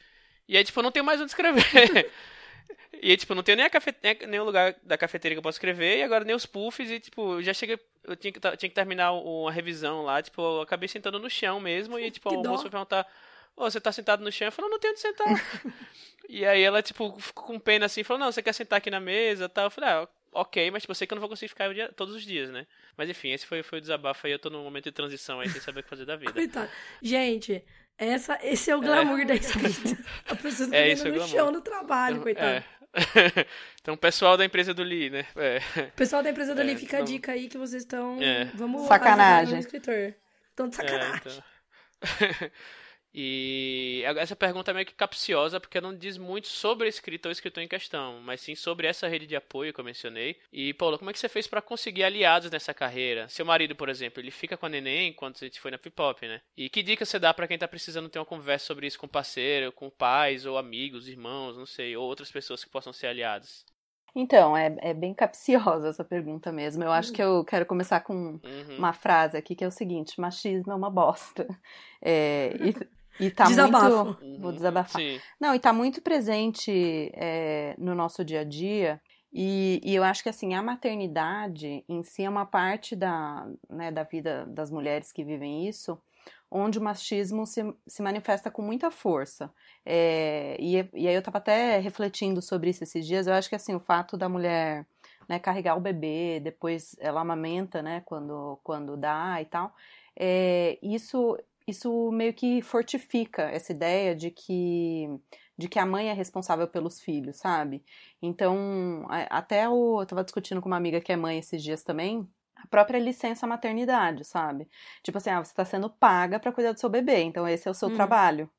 [0.46, 2.10] E aí, tipo, eu não tenho mais onde escrever.
[3.02, 3.94] e tipo, não tenho nem, a cafe...
[4.28, 7.00] nem o lugar da cafeteria que eu posso escrever, e agora nem os puffs, e
[7.00, 7.78] tipo, já cheguei.
[8.04, 11.60] Eu tinha que, tinha que terminar uma revisão lá, tipo, eu acabei sentando no chão
[11.60, 13.06] mesmo, e tipo, o moço foi perguntar.
[13.56, 14.46] Ô, oh, você tá sentado no chão?
[14.46, 15.26] Eu falei, não, não tenho onde sentar.
[16.28, 19.00] e aí ela, tipo, ficou com pena assim, falou, não, você quer sentar aqui na
[19.00, 19.64] mesa tal?
[19.64, 21.90] Eu falei, ah, ok, mas tipo, eu sei que eu não vou conseguir ficar dia,
[21.92, 22.66] todos os dias, né?
[22.96, 24.32] Mas enfim, esse foi, foi o desabafo aí.
[24.32, 26.32] Eu tô num momento de transição aí, sem saber o que fazer da vida.
[26.34, 26.70] Coitado.
[27.02, 27.64] Gente,
[28.08, 29.24] essa, esse é o glamour é.
[29.26, 30.02] da escrita.
[30.28, 32.48] A pessoa tá é, no chão no trabalho, coitado.
[32.48, 32.64] É.
[33.80, 35.26] então, pessoal da empresa do Lee, né?
[35.36, 35.60] É.
[35.94, 37.02] Pessoal da empresa do é, Lee, fica então...
[37.02, 38.20] a dica aí que vocês estão.
[38.20, 38.46] É.
[38.54, 39.58] Vamos sacanagem.
[39.58, 40.14] escritor.
[40.48, 41.20] Estão de sacanagem.
[41.24, 42.50] É, então...
[43.12, 47.32] E essa pergunta é meio que capciosa porque não diz muito sobre o escritor ou
[47.32, 50.36] escritor em questão, mas sim sobre essa rede de apoio que eu mencionei.
[50.52, 53.28] E, Paulo, como é que você fez para conseguir aliados nessa carreira?
[53.28, 56.26] Seu marido, por exemplo, ele fica com a neném enquanto a gente foi na Pipop,
[56.26, 56.40] né?
[56.56, 59.08] E que dica você dá para quem tá precisando ter uma conversa sobre isso com
[59.08, 63.64] parceiro, com pais ou amigos, irmãos, não sei, ou outras pessoas que possam ser aliados?
[64.14, 66.82] Então, é, é bem capciosa essa pergunta mesmo.
[66.82, 68.76] Eu acho que eu quero começar com uhum.
[68.76, 71.46] uma frase aqui que é o seguinte: machismo é uma bosta.
[72.02, 72.72] É, e
[73.20, 74.04] e tá Desabafo.
[74.04, 74.40] muito.
[74.40, 75.00] Vou desabafar.
[75.00, 75.20] Sim.
[75.38, 79.00] Não, e tá muito presente é, no nosso dia a dia.
[79.32, 83.92] E, e, eu acho que assim, a maternidade em si é uma parte da, né,
[83.92, 86.00] da vida das mulheres que vivem isso,
[86.50, 89.52] onde o machismo se, se manifesta com muita força.
[89.86, 93.54] É, e, e aí eu tava até refletindo sobre isso esses dias, eu acho que
[93.54, 94.84] assim, o fato da mulher
[95.28, 99.72] né, carregar o bebê, depois ela amamenta, né, quando, quando dá e tal,
[100.18, 101.38] é, isso
[101.70, 105.08] isso meio que fortifica essa ideia de que
[105.56, 107.84] de que a mãe é responsável pelos filhos, sabe?
[108.22, 112.66] Então, até eu tava discutindo com uma amiga que é mãe esses dias também, a
[112.66, 114.66] própria licença maternidade, sabe?
[115.02, 117.70] Tipo assim, ah, você tá sendo paga para cuidar do seu bebê, então esse é
[117.70, 117.94] o seu hum.
[117.94, 118.50] trabalho.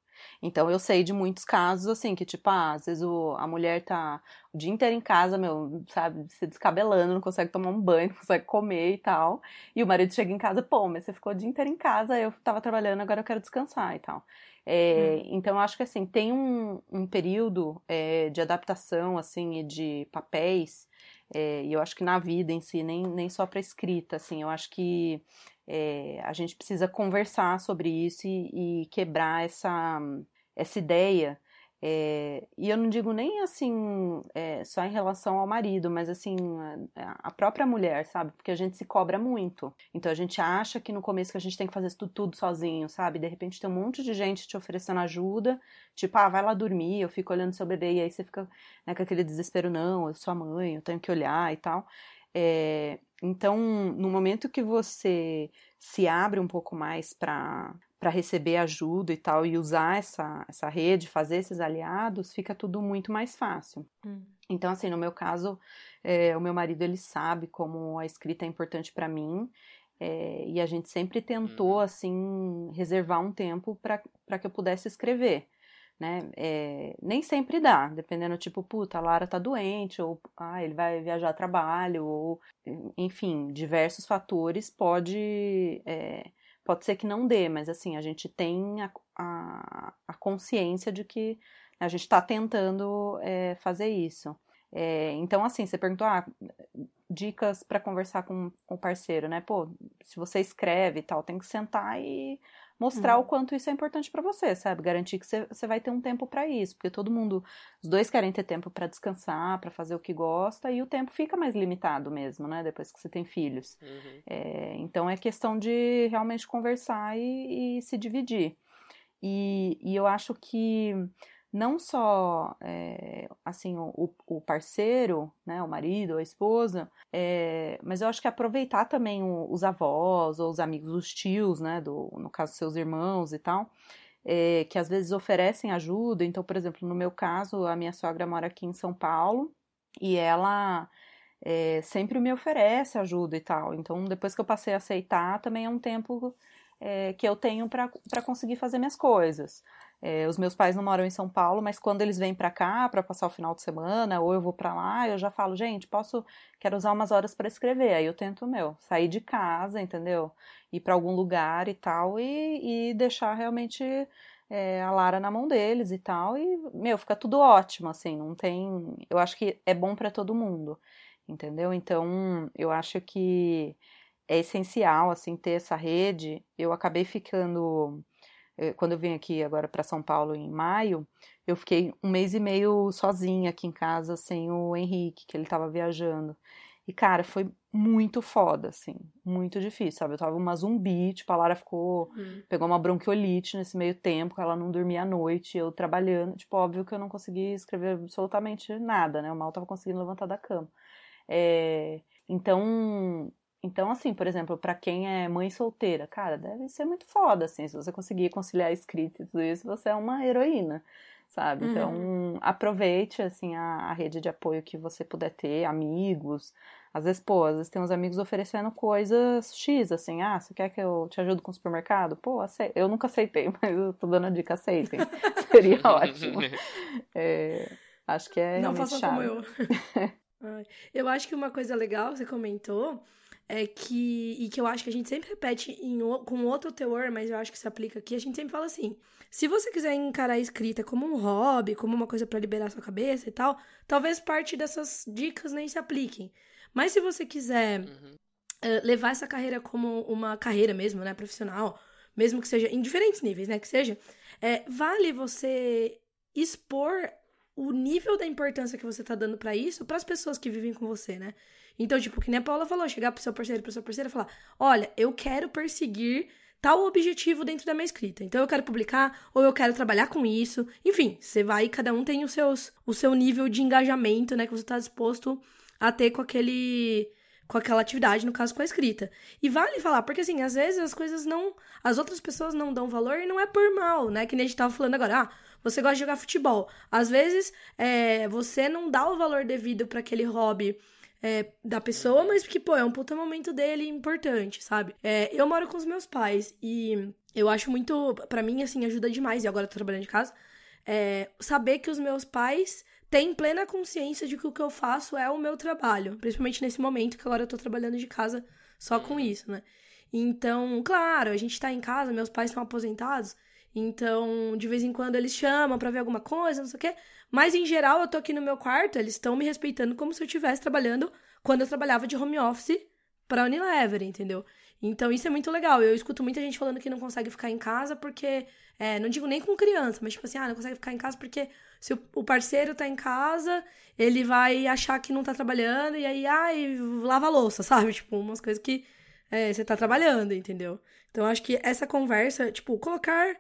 [0.42, 3.84] Então eu sei de muitos casos assim que tipo, ah, às vezes o, a mulher
[3.84, 4.22] tá
[4.54, 8.16] o dia inteiro em casa, meu, sabe, se descabelando, não consegue tomar um banho, não
[8.18, 9.42] consegue comer e tal.
[9.76, 12.20] E o marido chega em casa, pô, mas você ficou o dia inteiro em casa,
[12.20, 14.24] eu tava trabalhando, agora eu quero descansar e tal.
[14.66, 15.38] É, hum.
[15.38, 20.08] Então eu acho que assim, tem um, um período é, de adaptação assim e de
[20.12, 20.88] papéis
[21.34, 24.42] é, e eu acho que na vida em si, nem, nem só para escrita, assim,
[24.42, 25.22] eu acho que
[25.67, 30.00] é, a gente precisa conversar sobre isso e, e quebrar essa,
[30.56, 31.39] essa ideia.
[31.84, 36.36] É, e eu não digo nem assim é, só em relação ao marido, mas assim
[36.95, 38.32] a, a, própria mulher, sabe?
[38.34, 39.74] Porque a gente se cobra muito.
[39.91, 42.36] Então a gente acha que no começo que a gente tem que fazer tudo, tudo
[42.38, 43.17] sozinho, sabe?
[43.17, 45.60] De repente tem um monte de gente te oferecendo ajuda,
[45.95, 48.47] tipo, ah, vai lá dormir, eu fico olhando seu bebê, e aí você fica
[48.86, 51.88] né, com aquele desespero, não, eu sou a mãe, eu tenho que olhar e tal.
[52.34, 59.13] É, então, no momento que você se abre um pouco mais para para receber ajuda
[59.13, 63.86] e tal e usar essa, essa rede, fazer esses aliados, fica tudo muito mais fácil.
[64.04, 64.24] Hum.
[64.50, 65.60] Então, assim, no meu caso,
[66.04, 69.48] é, o meu marido ele sabe como a escrita é importante para mim
[70.00, 71.80] é, e a gente sempre tentou, uhum.
[71.80, 75.48] assim, reservar um tempo para que eu pudesse escrever
[76.02, 76.32] né?
[76.36, 81.00] É, nem sempre dá, dependendo, tipo, puta, a Lara tá doente, ou ah, ele vai
[81.00, 82.42] viajar a trabalho, ou
[82.98, 85.80] enfim, diversos fatores pode.
[85.86, 86.32] É,
[86.66, 91.04] pode ser que não dê, mas assim, a gente tem a, a, a consciência de
[91.04, 91.40] que
[91.80, 94.36] a gente está tentando é, fazer isso.
[94.72, 96.26] É, então, assim, você perguntou, ah,
[97.10, 99.42] dicas para conversar com o parceiro, né?
[99.42, 99.70] Pô,
[100.04, 102.40] se você escreve e tal, tem que sentar e
[102.82, 103.22] mostrar uhum.
[103.22, 104.82] o quanto isso é importante para você, sabe?
[104.82, 107.44] Garantir que você vai ter um tempo para isso, porque todo mundo,
[107.84, 111.12] os dois querem ter tempo para descansar, para fazer o que gosta, e o tempo
[111.12, 112.63] fica mais limitado mesmo, né?
[112.63, 113.78] Depois que você tem filhos.
[113.80, 114.22] Uhum.
[114.26, 118.58] É, então é questão de realmente conversar e, e se dividir.
[119.22, 120.96] E, e eu acho que
[121.52, 128.08] não só é, assim o, o, parceiro, né, o marido, a esposa, é, mas eu
[128.08, 132.30] acho que aproveitar também o, os avós ou os amigos, os tios, né, do, no
[132.30, 133.70] caso seus irmãos e tal,
[134.24, 136.24] é, que às vezes oferecem ajuda.
[136.24, 139.54] Então, por exemplo, no meu caso, a minha sogra mora aqui em São Paulo
[140.00, 140.90] e ela
[141.42, 143.74] é, sempre me oferece ajuda e tal.
[143.74, 146.36] Então, depois que eu passei a aceitar, também é um tempo
[146.82, 147.88] é, que eu tenho para
[148.26, 149.63] conseguir fazer minhas coisas.
[150.02, 152.89] É, os meus pais não moram em São Paulo, mas quando eles vêm para cá
[152.89, 155.88] para passar o final de semana, ou eu vou para lá, eu já falo, gente,
[155.88, 156.26] posso,
[156.60, 157.94] quero usar umas horas para escrever.
[157.94, 160.32] Aí eu tento, meu, sair de casa, entendeu?
[160.74, 163.84] Ir para algum lugar e tal, e, e deixar realmente
[164.50, 168.34] é, a Lara na mão deles e tal, e, meu, fica tudo ótimo, assim, não
[168.36, 168.96] tem.
[169.08, 170.80] Eu acho que é bom para todo mundo,
[171.28, 171.72] entendeu?
[171.72, 173.76] Então, eu acho que
[174.32, 176.41] é essencial, assim, ter essa rede.
[176.58, 178.02] Eu acabei ficando
[178.58, 181.08] eh, quando eu vim aqui agora para São Paulo em maio,
[181.48, 185.44] eu fiquei um mês e meio sozinha aqui em casa sem o Henrique, que ele
[185.44, 186.38] estava viajando.
[186.88, 190.13] E, cara, foi muito foda, assim, muito difícil, sabe?
[190.15, 192.44] Eu tava uma zumbi, tipo, a Lara ficou, hum.
[192.50, 196.86] pegou uma bronquiolite nesse meio tempo, ela não dormia à noite, eu trabalhando, tipo, óbvio
[196.86, 199.30] que eu não consegui escrever absolutamente nada, né?
[199.30, 200.70] Eu mal tava conseguindo levantar da cama.
[201.30, 203.32] É, então,
[203.63, 207.67] então, assim, por exemplo, para quem é mãe solteira, cara, deve ser muito foda, assim,
[207.67, 210.84] se você conseguir conciliar a escrita e tudo isso, você é uma heroína,
[211.28, 211.65] sabe?
[211.65, 211.71] Uhum.
[211.71, 216.54] Então, aproveite, assim, a, a, rede de apoio que você puder ter, amigos.
[216.91, 220.69] Às vezes, pô, às vezes tem uns amigos oferecendo coisas X, assim, ah, você quer
[220.69, 222.15] que eu te ajude com o supermercado?
[222.15, 222.76] Pô, aceito.
[222.76, 225.00] eu nunca aceitei, mas eu tô dando a dica, aceitem.
[225.52, 226.39] Seria ótimo.
[227.13, 227.71] É,
[228.08, 229.41] acho que é Não façam como eu.
[230.93, 233.02] eu acho que uma coisa legal, você comentou,
[233.52, 237.12] é que, e que eu acho que a gente sempre repete em, com outro teor,
[237.12, 238.96] mas eu acho que se aplica aqui, a gente sempre fala assim,
[239.30, 242.82] se você quiser encarar a escrita como um hobby, como uma coisa para liberar sua
[242.82, 246.32] cabeça e tal, talvez parte dessas dicas nem se apliquem.
[246.74, 248.16] Mas se você quiser uhum.
[248.64, 251.78] uh, levar essa carreira como uma carreira mesmo, né, profissional,
[252.16, 253.98] mesmo que seja em diferentes níveis, né, que seja,
[254.42, 256.00] é, vale você
[256.34, 257.12] expor
[257.54, 260.74] o nível da importância que você tá dando para isso para as pessoas que vivem
[260.74, 261.36] com você, né?
[261.78, 264.12] Então, tipo, que nem a Paula falou, chegar pro seu parceiro, pro sua parceira e
[264.12, 264.28] falar:
[264.60, 266.30] "Olha, eu quero perseguir
[266.62, 268.24] tal objetivo dentro da minha escrita.
[268.24, 270.68] Então eu quero publicar ou eu quero trabalhar com isso.
[270.86, 274.52] Enfim, você vai, cada um tem os seus, o seu nível de engajamento, né, que
[274.52, 275.42] você está disposto
[275.80, 277.10] a ter com aquele
[277.48, 279.12] com aquela atividade, no caso com a escrita.
[279.44, 281.54] E vale falar, porque assim, às vezes as coisas não,
[281.84, 284.26] as outras pessoas não dão valor e não é por mal, né?
[284.26, 285.30] Que nem a gente tava falando agora, ah,
[285.62, 286.70] você gosta de jogar futebol.
[286.90, 290.78] Às vezes, é, você não dá o valor devido para aquele hobby
[291.22, 294.96] é, da pessoa, mas que, pô, é um puta momento dele importante, sabe?
[295.04, 299.10] É, eu moro com os meus pais e eu acho muito, para mim, assim, ajuda
[299.10, 300.34] demais, e agora eu tô trabalhando de casa,
[300.86, 305.16] é, saber que os meus pais têm plena consciência de que o que eu faço
[305.16, 308.44] é o meu trabalho, principalmente nesse momento que agora eu tô trabalhando de casa
[308.80, 309.62] só com isso, né?
[310.12, 313.36] Então, claro, a gente tá em casa, meus pais são aposentados,
[313.74, 316.96] então, de vez em quando eles chamam para ver alguma coisa, não sei o quê.
[317.30, 320.22] Mas em geral, eu tô aqui no meu quarto, eles estão me respeitando como se
[320.22, 322.78] eu estivesse trabalhando quando eu trabalhava de home office
[323.28, 324.46] pra Unilever, entendeu?
[324.82, 325.82] Então isso é muito legal.
[325.82, 328.48] Eu escuto muita gente falando que não consegue ficar em casa porque.
[328.80, 331.16] É, não digo nem com criança, mas tipo assim, ah, não consegue ficar em casa
[331.16, 333.64] porque se o parceiro tá em casa,
[333.98, 337.94] ele vai achar que não tá trabalhando e aí, ai, lava a louça, sabe?
[337.94, 338.84] Tipo, umas coisas que
[339.30, 340.80] é, você tá trabalhando, entendeu?
[341.12, 343.36] Então acho que essa conversa, tipo, colocar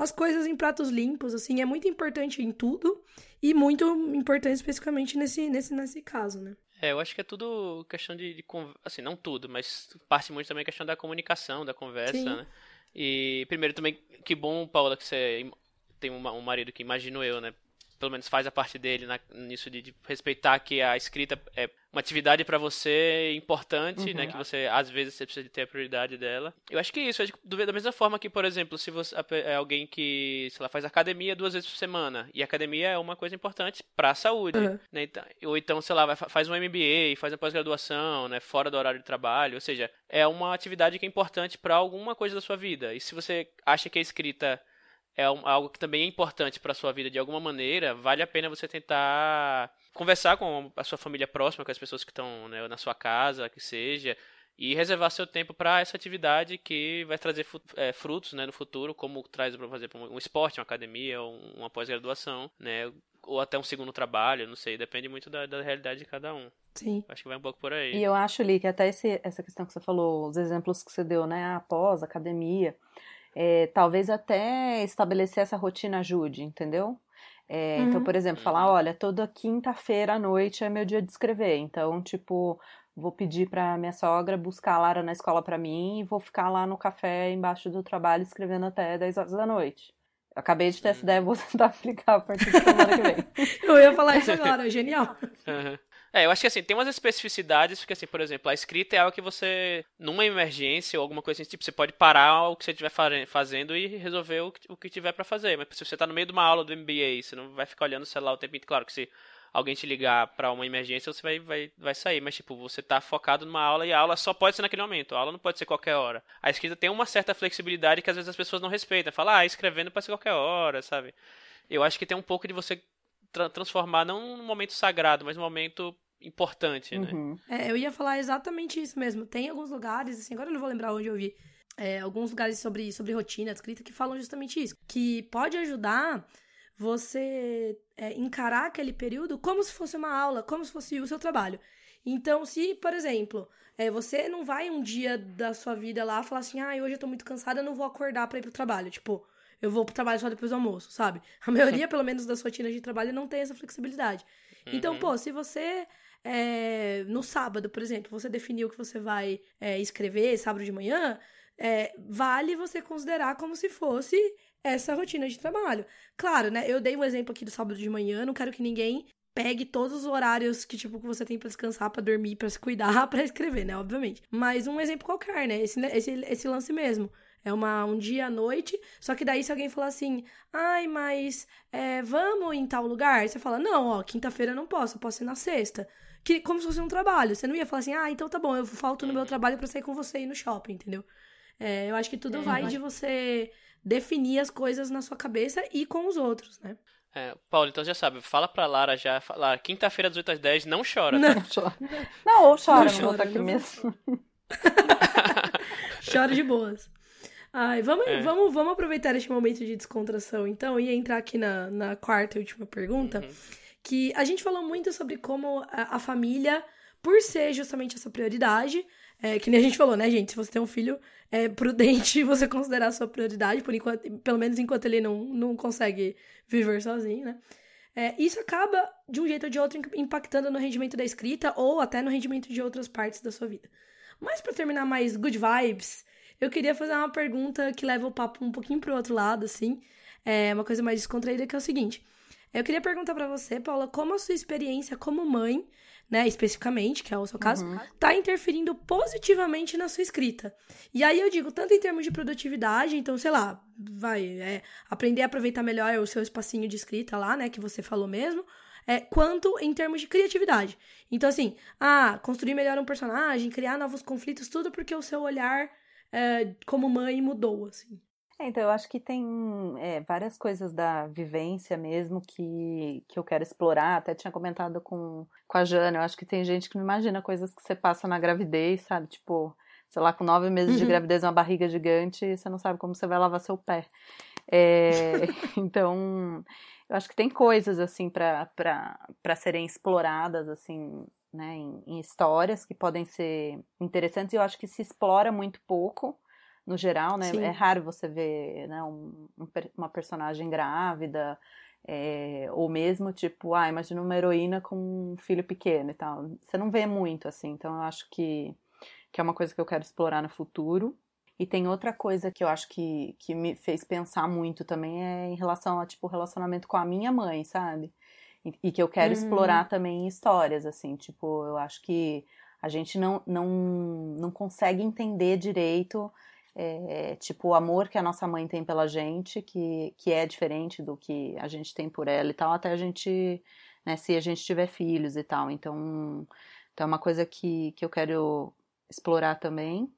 [0.00, 3.04] as coisas em pratos limpos, assim, é muito importante em tudo
[3.42, 3.84] e muito
[4.14, 6.56] importante especificamente nesse, nesse, nesse caso, né?
[6.80, 8.44] É, eu acho que é tudo questão de, de,
[8.82, 12.24] assim, não tudo, mas parte muito também questão da comunicação, da conversa, Sim.
[12.24, 12.46] né?
[12.94, 15.50] E primeiro também, que bom, Paula, que você
[16.00, 17.52] tem um marido que imagino eu, né?
[18.00, 21.68] Pelo menos faz a parte dele na, nisso de, de, respeitar que a escrita é
[21.92, 24.16] uma atividade para você importante, né, uhum.
[24.16, 24.26] né?
[24.28, 26.54] Que você, às vezes, você precisa ter a prioridade dela.
[26.70, 29.86] Eu acho que é isso, da mesma forma que, por exemplo, se você é alguém
[29.86, 33.84] que, sei lá, faz academia duas vezes por semana, e academia é uma coisa importante
[33.96, 34.78] para a saúde, uhum.
[34.90, 35.02] né?
[35.02, 38.40] Então, ou então, sei lá, vai, faz um MBA, faz uma pós-graduação, né?
[38.40, 42.14] Fora do horário de trabalho, ou seja, é uma atividade que é importante para alguma
[42.14, 42.94] coisa da sua vida.
[42.94, 44.60] E se você acha que a escrita
[45.16, 48.48] é algo que também é importante para sua vida de alguma maneira, vale a pena
[48.48, 52.76] você tentar conversar com a sua família próxima, com as pessoas que estão né, na
[52.76, 54.16] sua casa, que seja,
[54.58, 57.46] e reservar seu tempo para essa atividade que vai trazer
[57.76, 62.50] é, frutos né, no futuro, como traz, por exemplo, um esporte, uma academia, uma pós-graduação,
[62.58, 62.92] né,
[63.22, 66.50] ou até um segundo trabalho, não sei, depende muito da, da realidade de cada um.
[66.74, 67.04] Sim.
[67.08, 67.96] Acho que vai um pouco por aí.
[67.96, 70.92] E eu acho, Li, que até esse, essa questão que você falou, os exemplos que
[70.92, 72.76] você deu, né, após academia,
[73.34, 76.98] é, talvez até estabelecer essa rotina ajude, entendeu?
[77.48, 77.90] É, então, uhum.
[77.90, 78.74] Então, por exemplo, falar, uhum.
[78.74, 81.56] olha, toda quinta-feira à noite é meu dia de escrever.
[81.56, 82.60] Então, tipo,
[82.96, 86.48] vou pedir para minha sogra buscar a Lara na escola para mim e vou ficar
[86.48, 89.92] lá no café embaixo do trabalho escrevendo até 10 horas da noite.
[90.34, 93.48] Eu acabei de ter essa ideia, vou tentar aplicar a partir da semana que vem.
[93.64, 95.16] Eu ia falar isso agora, genial.
[95.46, 95.78] Uhum.
[96.12, 98.98] É, eu acho que assim, tem umas especificidades, porque assim, por exemplo, a escrita é
[98.98, 102.64] algo que você, numa emergência ou alguma coisa assim, tipo, você pode parar o que
[102.64, 102.90] você estiver
[103.26, 105.56] fazendo e resolver o que, o que tiver para fazer.
[105.56, 107.84] Mas se você tá no meio de uma aula do MBA, você não vai ficar
[107.84, 108.66] olhando o celular o tempo inteiro.
[108.66, 109.08] Claro que se
[109.52, 112.20] alguém te ligar para uma emergência, você vai, vai, vai sair.
[112.20, 115.14] Mas, tipo, você tá focado numa aula e a aula só pode ser naquele momento.
[115.14, 116.24] A aula não pode ser qualquer hora.
[116.42, 119.12] A escrita tem uma certa flexibilidade que às vezes as pessoas não respeitam.
[119.12, 121.14] Fala, ah, escrevendo pode ser qualquer hora, sabe?
[121.68, 122.82] Eu acho que tem um pouco de você
[123.32, 127.10] tra transformar não num momento sagrado, mas num momento importante, né?
[127.12, 127.36] Uhum.
[127.48, 129.24] É, eu ia falar exatamente isso mesmo.
[129.24, 131.34] Tem alguns lugares, assim, agora eu não vou lembrar onde eu vi,
[131.76, 134.74] é, alguns lugares sobre, sobre rotina, escrita, que falam justamente isso.
[134.86, 136.26] Que pode ajudar
[136.76, 141.18] você é, encarar aquele período como se fosse uma aula, como se fosse o seu
[141.18, 141.58] trabalho.
[142.04, 146.40] Então, se, por exemplo, é, você não vai um dia da sua vida lá falar
[146.40, 148.90] assim, ah, hoje eu tô muito cansada, eu não vou acordar pra ir pro trabalho.
[148.90, 149.26] Tipo,
[149.60, 151.20] eu vou pro trabalho só depois do almoço, sabe?
[151.46, 154.24] A maioria, pelo menos, das rotinas de trabalho não tem essa flexibilidade.
[154.66, 154.98] Então, uhum.
[154.98, 155.86] pô, se você
[156.24, 161.18] é, no sábado, por exemplo, você definiu que você vai é, escrever sábado de manhã,
[161.58, 164.16] é, vale você considerar como se fosse
[164.62, 165.84] essa rotina de trabalho.
[166.16, 166.64] Claro, né?
[166.70, 169.98] Eu dei um exemplo aqui do sábado de manhã, não quero que ninguém pegue todos
[169.98, 173.22] os horários que, tipo, que você tem para descansar, para dormir, para se cuidar, para
[173.22, 173.76] escrever, né?
[173.76, 174.22] Obviamente.
[174.30, 175.62] Mas um exemplo qualquer, né?
[175.62, 177.10] Esse, esse, esse lance mesmo.
[177.44, 181.46] É uma, um dia à noite, só que daí se alguém falar assim, ai, mas
[181.72, 183.26] é, vamos em tal lugar?
[183.26, 185.88] Você fala, não, ó, quinta-feira eu não posso, eu posso ir na sexta.
[186.22, 187.34] Que, como se fosse um trabalho.
[187.34, 189.66] Você não ia falar assim, ah, então tá bom, eu falto no meu trabalho para
[189.66, 191.02] sair com você e ir no shopping, entendeu?
[191.58, 193.50] É, eu acho que tudo é, vai de você
[193.82, 196.76] definir as coisas na sua cabeça e com os outros, né?
[197.14, 200.66] É, Paulo, então já sabe, fala pra Lara já, Lara, quinta-feira das 8 às 10,
[200.66, 201.34] não chora, tá?
[201.34, 201.74] Não, chora.
[202.24, 203.44] Não, ou chora, não, chora, aqui não...
[203.44, 203.94] mesmo.
[206.12, 206.88] chora de boas.
[207.52, 208.20] Ai, vamos, é.
[208.20, 212.40] vamos, vamos aproveitar este momento de descontração, então, e entrar aqui na, na quarta e
[212.40, 213.30] última pergunta, uhum.
[213.82, 216.64] que a gente falou muito sobre como a, a família,
[217.02, 218.86] por ser justamente essa prioridade,
[219.22, 220.30] é, que nem a gente falou, né, gente?
[220.30, 220.98] Se você tem um filho,
[221.30, 225.56] é prudente você considerar a sua prioridade, por enquanto, pelo menos enquanto ele não, não
[225.56, 227.38] consegue viver sozinho, né?
[227.94, 231.80] É, isso acaba, de um jeito ou de outro, impactando no rendimento da escrita ou
[231.80, 233.68] até no rendimento de outras partes da sua vida.
[234.20, 236.04] Mas para terminar mais good vibes,
[236.40, 239.80] eu queria fazer uma pergunta que leva o papo um pouquinho pro outro lado, assim.
[240.24, 242.04] É uma coisa mais descontraída, que é o seguinte.
[242.52, 245.66] Eu queria perguntar para você, Paula, como a sua experiência como mãe
[246.10, 247.78] né, especificamente, que é o seu caso, uhum.
[247.98, 250.52] tá interferindo positivamente na sua escrita.
[250.92, 255.22] E aí eu digo, tanto em termos de produtividade, então, sei lá, vai é, aprender
[255.22, 258.44] a aproveitar melhor o seu espacinho de escrita lá, né, que você falou mesmo,
[258.86, 260.76] é, quanto em termos de criatividade.
[261.12, 265.70] Então, assim, ah, construir melhor um personagem, criar novos conflitos, tudo porque o seu olhar
[266.12, 268.00] é, como mãe mudou, assim.
[268.38, 269.22] É, então, eu acho que tem
[269.78, 273.98] é, várias coisas da vivência mesmo que, que eu quero explorar.
[273.98, 277.20] Até tinha comentado com, com a Jana, eu acho que tem gente que não imagina
[277.20, 279.08] coisas que você passa na gravidez, sabe?
[279.08, 279.54] Tipo,
[279.90, 280.88] sei lá, com nove meses de uhum.
[280.88, 283.86] gravidez, uma barriga gigante, e você não sabe como você vai lavar seu pé.
[284.50, 285.12] É,
[285.58, 286.42] então,
[286.88, 288.96] eu acho que tem coisas, assim, para
[289.36, 294.66] serem exploradas, assim, né, em, em histórias que podem ser interessantes, e eu acho que
[294.66, 296.18] se explora muito pouco
[296.66, 297.26] no geral, né?
[297.26, 297.42] Sim.
[297.42, 299.28] É raro você ver né, um,
[299.76, 301.38] uma personagem grávida,
[301.86, 304.76] é, ou mesmo tipo, ah, imagina uma heroína com
[305.12, 306.30] um filho pequeno e tal.
[306.46, 308.54] Você não vê muito assim, então eu acho que,
[309.12, 310.96] que é uma coisa que eu quero explorar no futuro.
[311.38, 315.26] E tem outra coisa que eu acho que, que me fez pensar muito também é
[315.28, 317.90] em relação a tipo relacionamento com a minha mãe, sabe?
[318.44, 319.20] E, e que eu quero uhum.
[319.20, 322.24] explorar também histórias, assim, tipo, eu acho que
[322.62, 323.46] a gente não, não,
[324.18, 326.10] não consegue entender direito
[326.54, 330.82] é, tipo o amor que a nossa mãe tem pela gente, que, que é diferente
[330.82, 333.42] do que a gente tem por ela e tal, até a gente,
[333.84, 335.50] né, se a gente tiver filhos e tal.
[335.50, 336.26] Então,
[336.72, 338.52] então é uma coisa que, que eu quero
[338.90, 339.90] explorar também.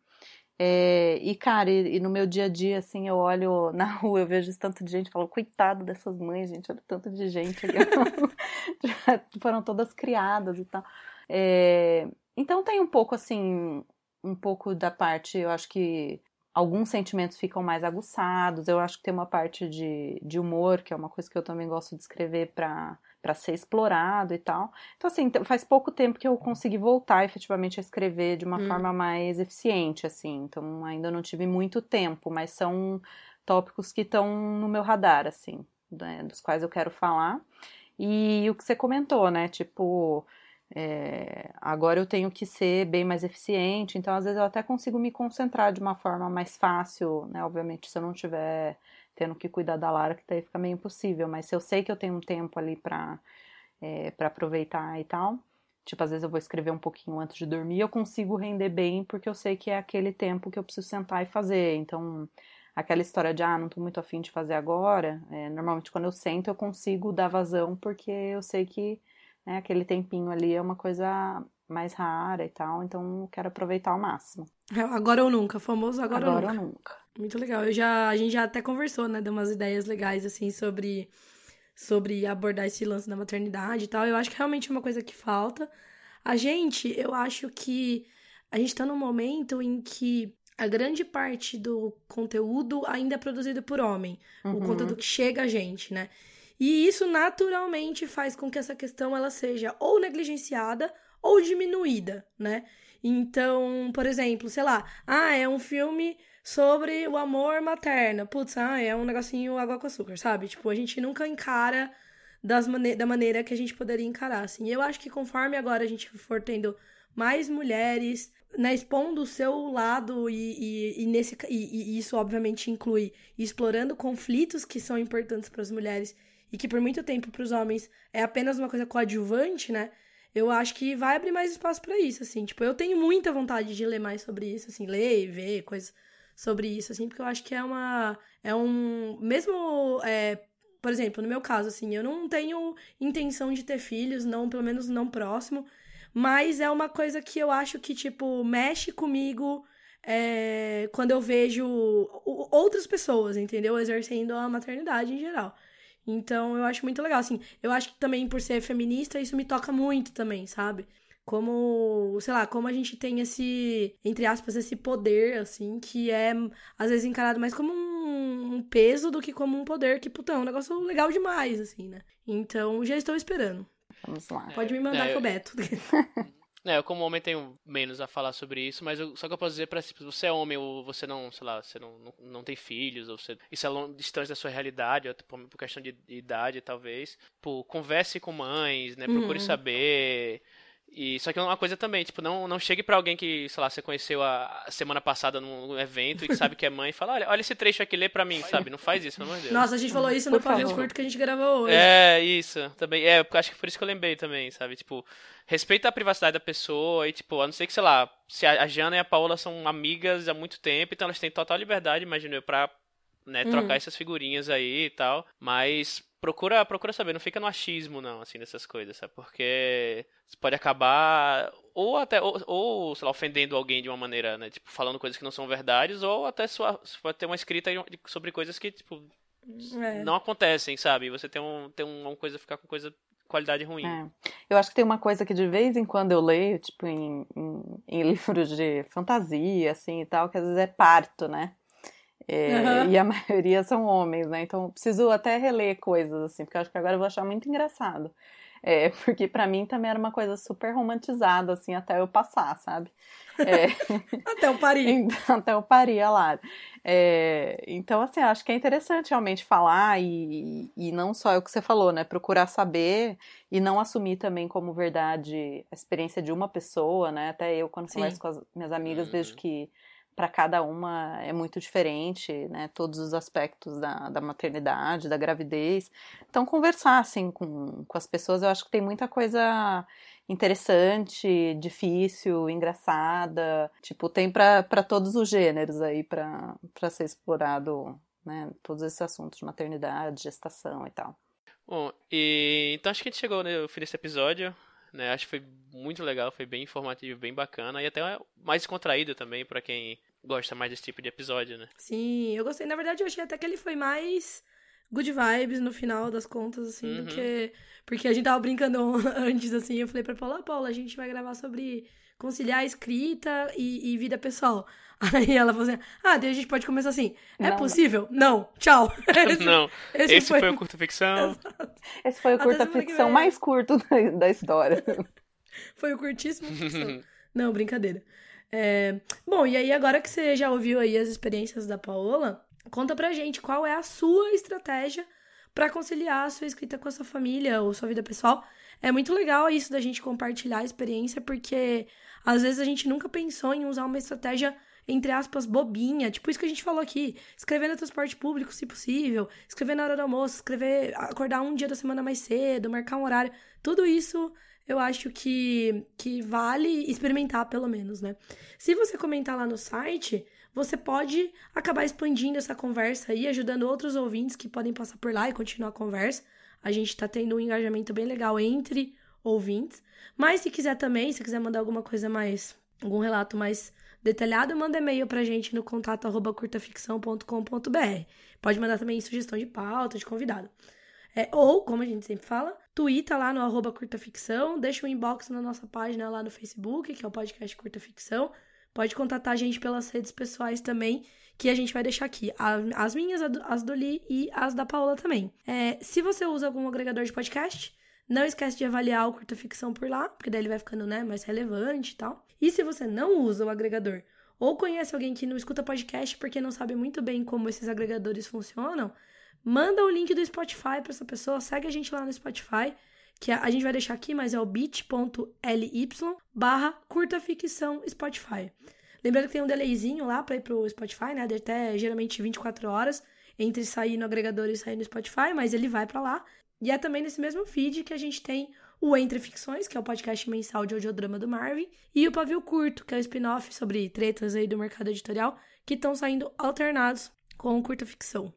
[0.65, 4.21] É, e, cara, e, e, no meu dia a dia, assim, eu olho na rua,
[4.21, 7.67] eu vejo tanto de gente, falo, coitado dessas mães, gente, olha tanto de gente
[9.43, 10.85] foram todas criadas e tal.
[11.29, 13.85] É, então tem um pouco, assim,
[14.23, 16.21] um pouco da parte, eu acho que
[16.55, 18.69] alguns sentimentos ficam mais aguçados.
[18.69, 21.43] Eu acho que tem uma parte de, de humor, que é uma coisa que eu
[21.43, 24.73] também gosto de escrever para para ser explorado e tal.
[24.97, 28.67] Então, assim, faz pouco tempo que eu consegui voltar efetivamente a escrever de uma hum.
[28.67, 30.43] forma mais eficiente, assim.
[30.43, 33.01] Então, ainda não tive muito tempo, mas são
[33.47, 37.41] tópicos que estão no meu radar, assim, né, dos quais eu quero falar.
[37.99, 39.49] E o que você comentou, né?
[39.49, 40.27] Tipo,
[40.75, 44.99] é, agora eu tenho que ser bem mais eficiente, então às vezes eu até consigo
[44.99, 47.45] me concentrar de uma forma mais fácil, né?
[47.45, 48.79] Obviamente, se eu não tiver
[49.15, 51.93] tendo que cuidar da Lara, que daí fica meio impossível, mas se eu sei que
[51.93, 53.21] eu tenho um tempo ali para
[53.81, 55.39] é, pra aproveitar e tal,
[55.85, 59.05] tipo, às vezes eu vou escrever um pouquinho antes de dormir, eu consigo render bem,
[59.05, 62.29] porque eu sei que é aquele tempo que eu preciso sentar e fazer, então
[62.75, 66.13] aquela história de, ah, não tô muito afim de fazer agora, é, normalmente quando eu
[66.13, 69.01] sento eu consigo dar vazão, porque eu sei que
[69.47, 69.57] né?
[69.59, 74.47] Aquele tempinho ali é uma coisa mais rara e tal, então quero aproveitar ao máximo.
[74.75, 76.63] É, agora ou nunca, famoso agora, agora ou, nunca.
[76.63, 76.97] ou nunca.
[77.19, 77.65] Muito legal.
[77.65, 79.21] Eu já, a gente já até conversou, né?
[79.21, 81.11] Deu umas ideias legais, assim, sobre,
[81.75, 84.07] sobre abordar esse lance da maternidade e tal.
[84.07, 85.71] Eu acho que realmente é uma coisa que falta.
[86.25, 88.07] A gente, eu acho que
[88.51, 93.63] a gente tá num momento em que a grande parte do conteúdo ainda é produzido
[93.63, 94.19] por homem.
[94.45, 94.59] Uhum.
[94.59, 96.09] O conteúdo que chega a gente, né?
[96.65, 102.65] E isso naturalmente faz com que essa questão ela seja ou negligenciada ou diminuída, né?
[103.03, 108.29] Então, por exemplo, sei lá, ah, é um filme sobre o amor materno.
[108.29, 110.47] Putz, ah, é um negocinho água com açúcar, sabe?
[110.47, 111.91] Tipo, a gente nunca encara
[112.41, 114.71] das mane da maneira que a gente poderia encarar, assim.
[114.71, 116.77] Eu acho que conforme agora a gente for tendo
[117.13, 122.71] mais mulheres né, expondo o seu lado e, e, e nesse, e, e, isso obviamente
[122.71, 126.15] inclui explorando conflitos que são importantes para as mulheres
[126.53, 129.91] e que por muito tempo para os homens é apenas uma coisa coadjuvante, né?
[130.35, 132.45] Eu acho que vai abrir mais espaço para isso, assim.
[132.45, 135.95] Tipo, eu tenho muita vontade de ler mais sobre isso, assim, ler e ver coisas
[136.35, 138.19] sobre isso, assim, porque eu acho que é uma.
[138.43, 139.19] É um.
[139.21, 140.01] Mesmo.
[140.05, 140.39] É,
[140.81, 144.63] por exemplo, no meu caso, assim, eu não tenho intenção de ter filhos, não, pelo
[144.63, 145.67] menos não próximo.
[146.15, 149.65] Mas é uma coisa que eu acho que, tipo, mexe comigo
[150.03, 151.65] é, quando eu vejo
[152.25, 153.79] outras pessoas, entendeu?
[153.79, 155.57] Exercendo a maternidade em geral.
[156.07, 157.41] Então, eu acho muito legal, assim.
[157.63, 160.87] Eu acho que também, por ser feminista, isso me toca muito também, sabe?
[161.25, 166.33] Como, sei lá, como a gente tem esse, entre aspas, esse poder, assim, que é,
[166.77, 170.33] às vezes, encarado mais como um, um peso do que como um poder, que, puta,
[170.33, 172.03] é um negócio legal demais, assim, né?
[172.27, 173.65] Então, já estou esperando.
[174.05, 174.51] Vamos lá.
[174.53, 175.53] Pode me mandar é, pro Beto.
[176.65, 179.39] É, eu como homem tenho menos a falar sobre isso, mas eu, só que eu
[179.39, 182.15] posso dizer pra se você é homem ou você não, sei lá, você não, não,
[182.21, 185.59] não tem filhos, ou você, isso é longe, distante da sua realidade, ou, por, por
[185.59, 189.45] questão de, de, idade talvez, pô, converse com mães, né, procure uhum.
[189.45, 190.41] saber,
[190.95, 193.61] e só que é uma coisa também, tipo, não, não chegue para alguém que, sei
[193.63, 196.93] lá, você conheceu a semana passada num evento e que sabe que é mãe e
[196.93, 198.69] fala, olha, olha esse trecho aqui, lê pra mim, sabe?
[198.69, 199.55] Não faz isso, pelo amor de Deus.
[199.55, 201.75] Nossa, a gente falou isso no Pavio Curto que a gente gravou hoje.
[201.75, 203.05] É, isso, também.
[203.05, 204.77] É, acho que por isso que eu lembrei também, sabe?
[204.77, 205.05] Tipo,
[205.47, 208.67] respeita a privacidade da pessoa e, tipo, a não ser que, sei lá, se a
[208.67, 212.35] Jana e a Paola são amigas há muito tempo, então elas têm total liberdade, imagino
[212.35, 212.71] eu, pra
[213.27, 213.73] né, trocar uhum.
[213.73, 218.39] essas figurinhas aí e tal, mas procura, procura saber, não fica no achismo, não, assim,
[218.39, 219.13] dessas coisas, sabe?
[219.15, 224.39] Porque você pode acabar ou até, ou, ou, sei lá, ofendendo alguém de uma maneira,
[224.39, 224.49] né?
[224.49, 227.71] Tipo, falando coisas que não são verdades, ou até sua, pode ter uma escrita
[228.07, 229.03] sobre coisas que, tipo,
[229.83, 230.05] é.
[230.05, 231.11] não acontecem, sabe?
[231.11, 232.95] Você tem, um, tem uma coisa, ficar com coisa
[233.27, 233.87] qualidade ruim.
[233.87, 234.07] É.
[234.51, 237.27] Eu acho que tem uma coisa que de vez em quando eu leio, tipo, em,
[237.35, 241.55] em, em livros de fantasia, assim, e tal, que às vezes é parto, né?
[242.29, 242.91] É, uhum.
[242.91, 244.43] E a maioria são homens, né?
[244.43, 248.11] Então preciso até reler coisas assim, porque acho que agora eu vou achar muito engraçado.
[248.63, 252.91] É, porque para mim também era uma coisa super romantizada, assim, até eu passar, sabe?
[253.39, 253.67] É...
[254.31, 255.09] até eu parir.
[255.29, 256.41] até eu parir a Lara.
[256.85, 257.63] É...
[257.67, 261.51] Então, assim, acho que é interessante realmente falar e, e não só é o que
[261.51, 262.05] você falou, né?
[262.05, 263.19] Procurar saber
[263.51, 267.31] e não assumir também como verdade a experiência de uma pessoa, né?
[267.31, 267.95] Até eu, quando Sim.
[267.95, 269.13] converso com as minhas amigas, uhum.
[269.13, 269.69] vejo que
[270.15, 272.69] para cada uma é muito diferente, né?
[272.75, 275.91] Todos os aspectos da, da maternidade, da gravidez.
[276.29, 279.87] Então, conversar, assim, com, com as pessoas, eu acho que tem muita coisa
[280.29, 283.71] interessante, difícil, engraçada.
[283.83, 286.57] Tipo, tem para todos os gêneros aí para
[286.91, 288.51] ser explorado, né?
[288.63, 291.17] Todos esses assuntos de maternidade, gestação e tal.
[291.67, 294.55] Bom, e então acho que a gente chegou no fim desse episódio
[294.93, 295.13] né?
[295.13, 298.01] Acho que foi muito legal, foi bem informativo, bem bacana e até
[298.37, 301.69] mais contraído também para quem gosta mais desse tipo de episódio, né?
[301.79, 302.67] Sim, eu gostei.
[302.67, 304.45] Na verdade, eu achei até que ele foi mais
[304.91, 307.05] good vibes no final das contas, assim, uhum.
[307.05, 307.53] do que.
[307.87, 308.79] Porque a gente tava brincando
[309.17, 311.89] antes, assim, eu falei pra Paula, Paula, a gente vai gravar sobre
[312.19, 314.67] conciliar escrita e, e, vida pessoal.
[315.13, 317.17] Aí ela falou assim: Ah, daí a gente pode começar assim.
[317.39, 318.07] É não, possível?
[318.11, 318.39] Não.
[318.39, 318.49] não.
[318.59, 318.93] Tchau.
[319.09, 319.71] Esse, não.
[319.95, 320.41] Esse, esse foi...
[320.41, 321.37] foi o curta ficção.
[322.05, 324.83] Esse foi o curta ficção mais curto da, da história.
[325.75, 327.03] foi o curtíssimo ficção.
[327.35, 328.03] não, brincadeira.
[328.51, 329.01] É...
[329.27, 333.13] Bom, e aí agora que você já ouviu aí as experiências da Paola, conta pra
[333.13, 335.07] gente qual é a sua estratégia
[335.55, 338.45] para conciliar a sua escrita com a sua família ou sua vida pessoal.
[338.81, 341.87] É muito legal isso da gente compartilhar a experiência, porque
[342.25, 344.57] às vezes a gente nunca pensou em usar uma estratégia,
[344.89, 347.17] entre aspas, bobinha, tipo isso que a gente falou aqui.
[347.37, 351.69] Escrever no transporte público, se possível, escrever na hora do almoço, escrever, acordar um dia
[351.69, 353.33] da semana mais cedo, marcar um horário.
[353.63, 354.33] Tudo isso
[354.67, 358.17] eu acho que, que vale experimentar, pelo menos, né?
[358.59, 360.25] Se você comentar lá no site,
[360.55, 365.29] você pode acabar expandindo essa conversa aí, ajudando outros ouvintes que podem passar por lá
[365.29, 366.23] e continuar a conversa.
[366.63, 368.95] A gente tá tendo um engajamento bem legal entre
[369.25, 369.83] ouvintes.
[370.17, 373.73] Mas se quiser também, se quiser mandar alguma coisa mais, algum relato mais
[374.03, 378.07] detalhado, manda e-mail pra gente no contato arroba curtaficção.com.br.
[378.41, 380.51] Pode mandar também sugestão de pauta, de convidado.
[381.15, 385.29] É, ou, como a gente sempre fala, twitta lá no arroba curtaficção, deixa um inbox
[385.29, 388.33] na nossa página lá no Facebook, que é o podcast Curta Ficção.
[388.75, 391.05] Pode contatar a gente pelas redes pessoais também,
[391.37, 392.33] que a gente vai deixar aqui.
[392.75, 395.33] As minhas, as do Li e as da Paola também.
[395.47, 397.75] É, se você usa algum agregador de podcast,
[398.09, 401.03] não esquece de avaliar o curta ficção por lá, porque daí ele vai ficando né,
[401.03, 402.27] mais relevante e tal.
[402.41, 404.03] E se você não usa o agregador
[404.39, 408.27] ou conhece alguém que não escuta podcast porque não sabe muito bem como esses agregadores
[408.27, 408.93] funcionam,
[409.45, 412.75] manda o link do Spotify para essa pessoa, segue a gente lá no Spotify,
[413.23, 415.89] que a, a gente vai deixar aqui, mas é o bit.ly
[416.35, 418.51] barra curta ficção Spotify.
[419.05, 421.25] Lembrando que tem um delayzinho lá para ir pro Spotify, né?
[421.29, 423.01] De até geralmente 24 horas
[423.39, 426.25] entre sair no agregador e sair no Spotify, mas ele vai para lá.
[426.61, 429.81] E é também nesse mesmo feed que a gente tem o Entre Ficções, que é
[429.81, 433.55] o podcast mensal de audiodrama do Marvin, e o Pavio Curto, que é o spin-off
[433.55, 438.35] sobre tretas aí do mercado editorial, que estão saindo alternados com curta ficção.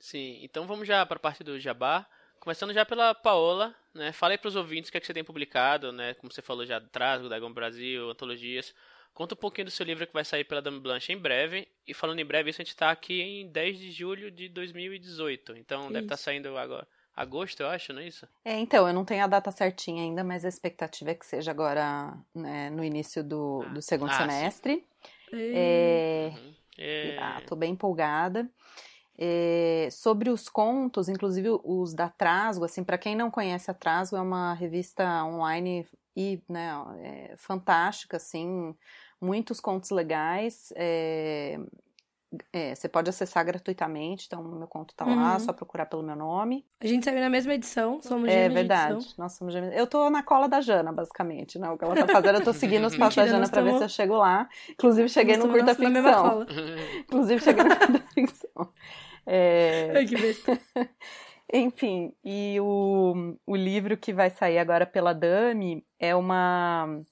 [0.00, 2.04] Sim, então vamos já para a parte do Jabá.
[2.40, 4.12] Começando já pela Paola, né?
[4.12, 6.14] Fala aí para os ouvintes o que, é que você tem publicado, né?
[6.14, 8.74] Como você falou já, Trasgo, Dagon Brasil, antologias.
[9.12, 11.66] Conta um pouquinho do seu livro que vai sair pela Dame Blanche em breve.
[11.86, 15.56] E falando em breve, isso a gente está aqui em 10 de julho de 2018.
[15.56, 15.92] Então isso.
[15.92, 16.86] deve estar tá saindo agora.
[17.16, 18.28] Agosto, eu acho, não é isso?
[18.44, 21.50] É, então, eu não tenho a data certinha ainda, mas a expectativa é que seja
[21.50, 23.68] agora né, no início do, ah.
[23.70, 24.84] do segundo ah, semestre.
[25.32, 26.54] É, uhum.
[26.76, 27.16] é...
[27.18, 28.46] Ah, tô bem empolgada.
[29.18, 34.16] É, sobre os contos, inclusive os da Trasgo, assim, para quem não conhece a Trasgo,
[34.16, 38.74] é uma revista online e, né, é, fantástica, assim,
[39.20, 40.72] muitos contos legais.
[40.76, 41.58] É,
[42.52, 45.40] é, você pode acessar gratuitamente, então meu conto tá lá, uhum.
[45.40, 46.66] só procurar pelo meu nome.
[46.80, 49.74] A gente saiu na mesma edição, somos É verdade, nós somos gêmeos.
[49.74, 51.70] Eu tô na cola da Jana, basicamente, né?
[51.70, 53.84] O que ela tá fazendo, eu tô seguindo os passos da Jana pra ver se
[53.84, 54.48] eu chego lá.
[54.68, 56.46] Inclusive, cheguei no curta ficção.
[57.00, 57.70] Inclusive, cheguei no.
[59.26, 59.92] É...
[59.94, 60.58] Ai, que besta.
[61.52, 67.02] Enfim, e o, o livro que vai sair agora pela Dami é uma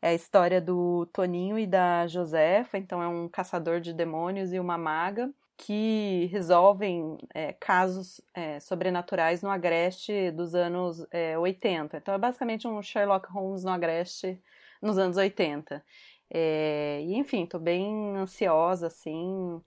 [0.00, 4.58] é a história do Toninho e da Josefa, então é um caçador de demônios e
[4.58, 11.98] uma maga que resolvem é, casos é, sobrenaturais no Agreste dos anos é, 80.
[11.98, 14.40] Então é basicamente um Sherlock Holmes no Agreste
[14.82, 15.84] nos anos 80.
[16.30, 19.62] É, e enfim, tô bem ansiosa assim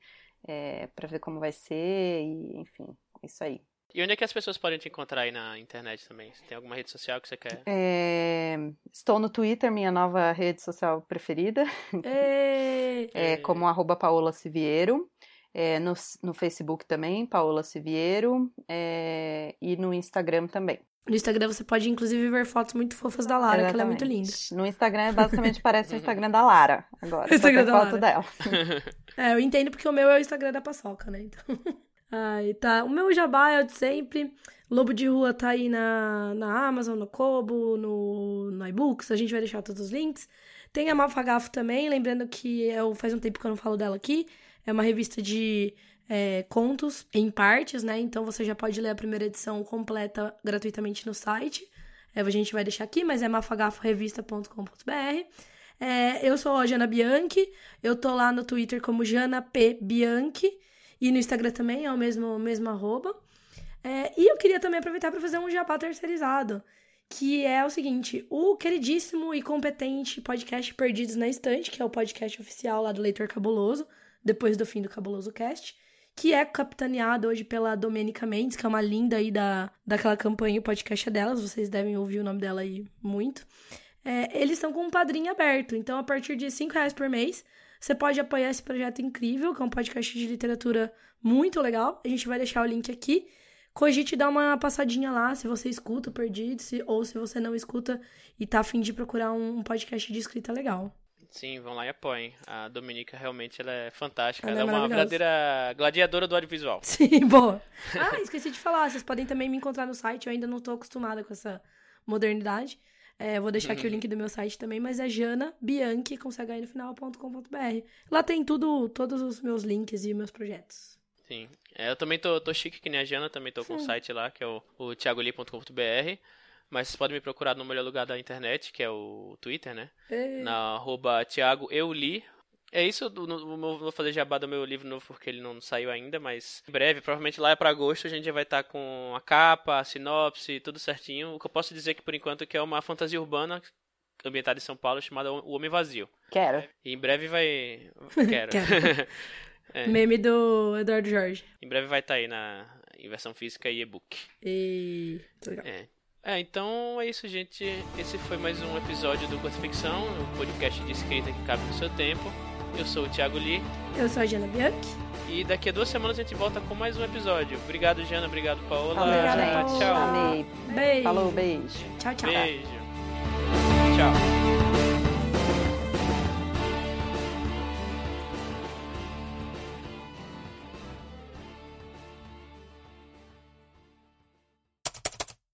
[0.47, 2.87] é, para ver como vai ser e enfim,
[3.23, 3.61] isso aí.
[3.95, 6.29] E onde é que as pessoas podem te encontrar aí na internet também?
[6.33, 7.61] Você tem alguma rede social que você quer?
[7.65, 8.57] É...
[8.91, 11.63] Estou no Twitter, minha nova rede social preferida.
[13.13, 15.09] é, como arroba Paola Siviero.
[15.57, 18.51] É, no, no Facebook também, Paola Siviero.
[18.67, 20.81] É, e no Instagram também.
[21.07, 23.69] No Instagram você pode, inclusive, ver fotos muito fofas da Lara, Exatamente.
[23.69, 24.29] que ela é muito linda.
[24.51, 27.31] No Instagram, basicamente, parece o Instagram da Lara, agora.
[27.31, 27.97] O Instagram da foto Lara.
[27.99, 28.25] dela.
[29.15, 31.21] é, eu entendo porque o meu é o Instagram da Paçoca, né?
[31.21, 31.43] Então...
[32.11, 32.83] Ai, tá.
[32.83, 34.33] O meu jabá é o de sempre.
[34.69, 39.09] Lobo de Rua tá aí na, na Amazon, no Kobo, no, no iBooks.
[39.09, 40.27] A gente vai deixar todos os links.
[40.73, 43.95] Tem a Mafagafo também, lembrando que eu, faz um tempo que eu não falo dela
[43.95, 44.27] aqui.
[44.65, 45.73] É uma revista de
[46.09, 47.99] é, contos em partes, né?
[47.99, 51.67] Então você já pode ler a primeira edição completa gratuitamente no site.
[52.15, 55.25] É, a gente vai deixar aqui, mas é mafagaforevista.com.br.
[55.79, 57.51] É, eu sou a Jana Bianchi,
[57.83, 59.77] eu tô lá no Twitter como Jana P.
[59.81, 60.49] Bianchi.
[60.99, 63.13] E no Instagram também é o mesmo, mesmo arroba.
[63.83, 66.63] É, e eu queria também aproveitar para fazer um jabá terceirizado,
[67.09, 71.89] que é o seguinte: o queridíssimo e competente podcast Perdidos na Estante, que é o
[71.89, 73.85] podcast oficial lá do Leitor Cabuloso,
[74.25, 75.77] depois do fim do Cabuloso Cast,
[76.15, 80.59] que é capitaneado hoje pela Domenica Mendes, que é uma linda aí da, daquela campanha,
[80.59, 83.45] o podcast é delas, vocês devem ouvir o nome dela aí muito.
[84.03, 87.45] É, eles estão com um padrinho aberto, então a partir de 5 reais por mês
[87.79, 92.01] você pode apoiar esse projeto incrível, que é um podcast de literatura muito legal.
[92.03, 93.27] A gente vai deixar o link aqui.
[93.73, 97.53] Cogite dar uma passadinha lá, se você escuta o Perdido, se, ou se você não
[97.53, 97.99] escuta
[98.39, 100.95] e tá afim de procurar um podcast de escrita legal.
[101.29, 102.33] Sim, vão lá e apoiem.
[102.47, 104.49] A Dominica realmente ela é fantástica.
[104.49, 106.79] Ela, ela é, é uma verdadeira gladiadora do audiovisual.
[106.83, 107.61] Sim, boa.
[107.99, 108.89] Ah, esqueci de falar.
[108.89, 110.27] Vocês podem também me encontrar no site.
[110.27, 111.61] Eu ainda não tô acostumada com essa
[112.05, 112.79] modernidade.
[113.17, 113.91] É, vou deixar aqui o uhum.
[113.91, 117.87] link do meu site também, mas é Jana Bianchi com ch no final.com.br.
[118.11, 120.99] Lá tem tudo, todos os meus links e meus projetos.
[121.27, 121.47] Sim.
[121.73, 124.11] É, eu também tô, tô chique que nem a Jana, também tô com o site
[124.11, 126.19] lá, que é o, o thiagoli.com.br.
[126.75, 129.89] Mas vocês podem me procurar no melhor lugar da internet, que é o Twitter, né?
[130.11, 130.41] Ei.
[130.41, 132.21] Na arroba Thiago Euli,
[132.69, 136.19] é isso, não vou fazer jabá do meu livro novo porque ele não saiu ainda,
[136.19, 139.13] mas em breve, provavelmente lá é para agosto, a gente já vai estar tá com
[139.15, 141.35] a capa, a sinopse, tudo certinho.
[141.35, 143.61] O que eu posso dizer que por enquanto é que é uma fantasia urbana
[144.25, 146.09] ambientada em São Paulo chamada O Homem Vazio.
[146.29, 146.61] Quero.
[146.83, 147.89] E em breve vai.
[148.27, 148.51] Quero.
[148.51, 149.07] Quero.
[149.73, 149.87] é.
[149.87, 151.45] Meme do Eduardo Jorge.
[151.61, 154.17] Em breve vai estar tá aí na em versão física e e-book.
[154.43, 155.21] E.
[155.47, 155.65] Legal.
[155.65, 155.87] É.
[156.27, 157.63] É, então é isso, gente.
[157.99, 161.73] Esse foi mais um episódio do Curta Ficção, um podcast de escrita que cabe no
[161.75, 162.33] seu tempo.
[162.75, 163.61] Eu sou o Thiago Lee.
[163.95, 164.95] Eu sou a Jana Bianchi.
[165.29, 167.59] E daqui a duas semanas a gente volta com mais um episódio.
[167.63, 168.25] Obrigado, Jana.
[168.25, 169.03] Obrigado, Paola.
[169.03, 169.95] Obrigada, Tchau.
[169.95, 170.45] Amei.
[170.69, 171.03] Beijo.
[171.03, 171.85] Falou, beijo.
[171.99, 172.31] Tchau, tchau.
[172.31, 172.67] Beijo.
[173.95, 174.34] Tchau.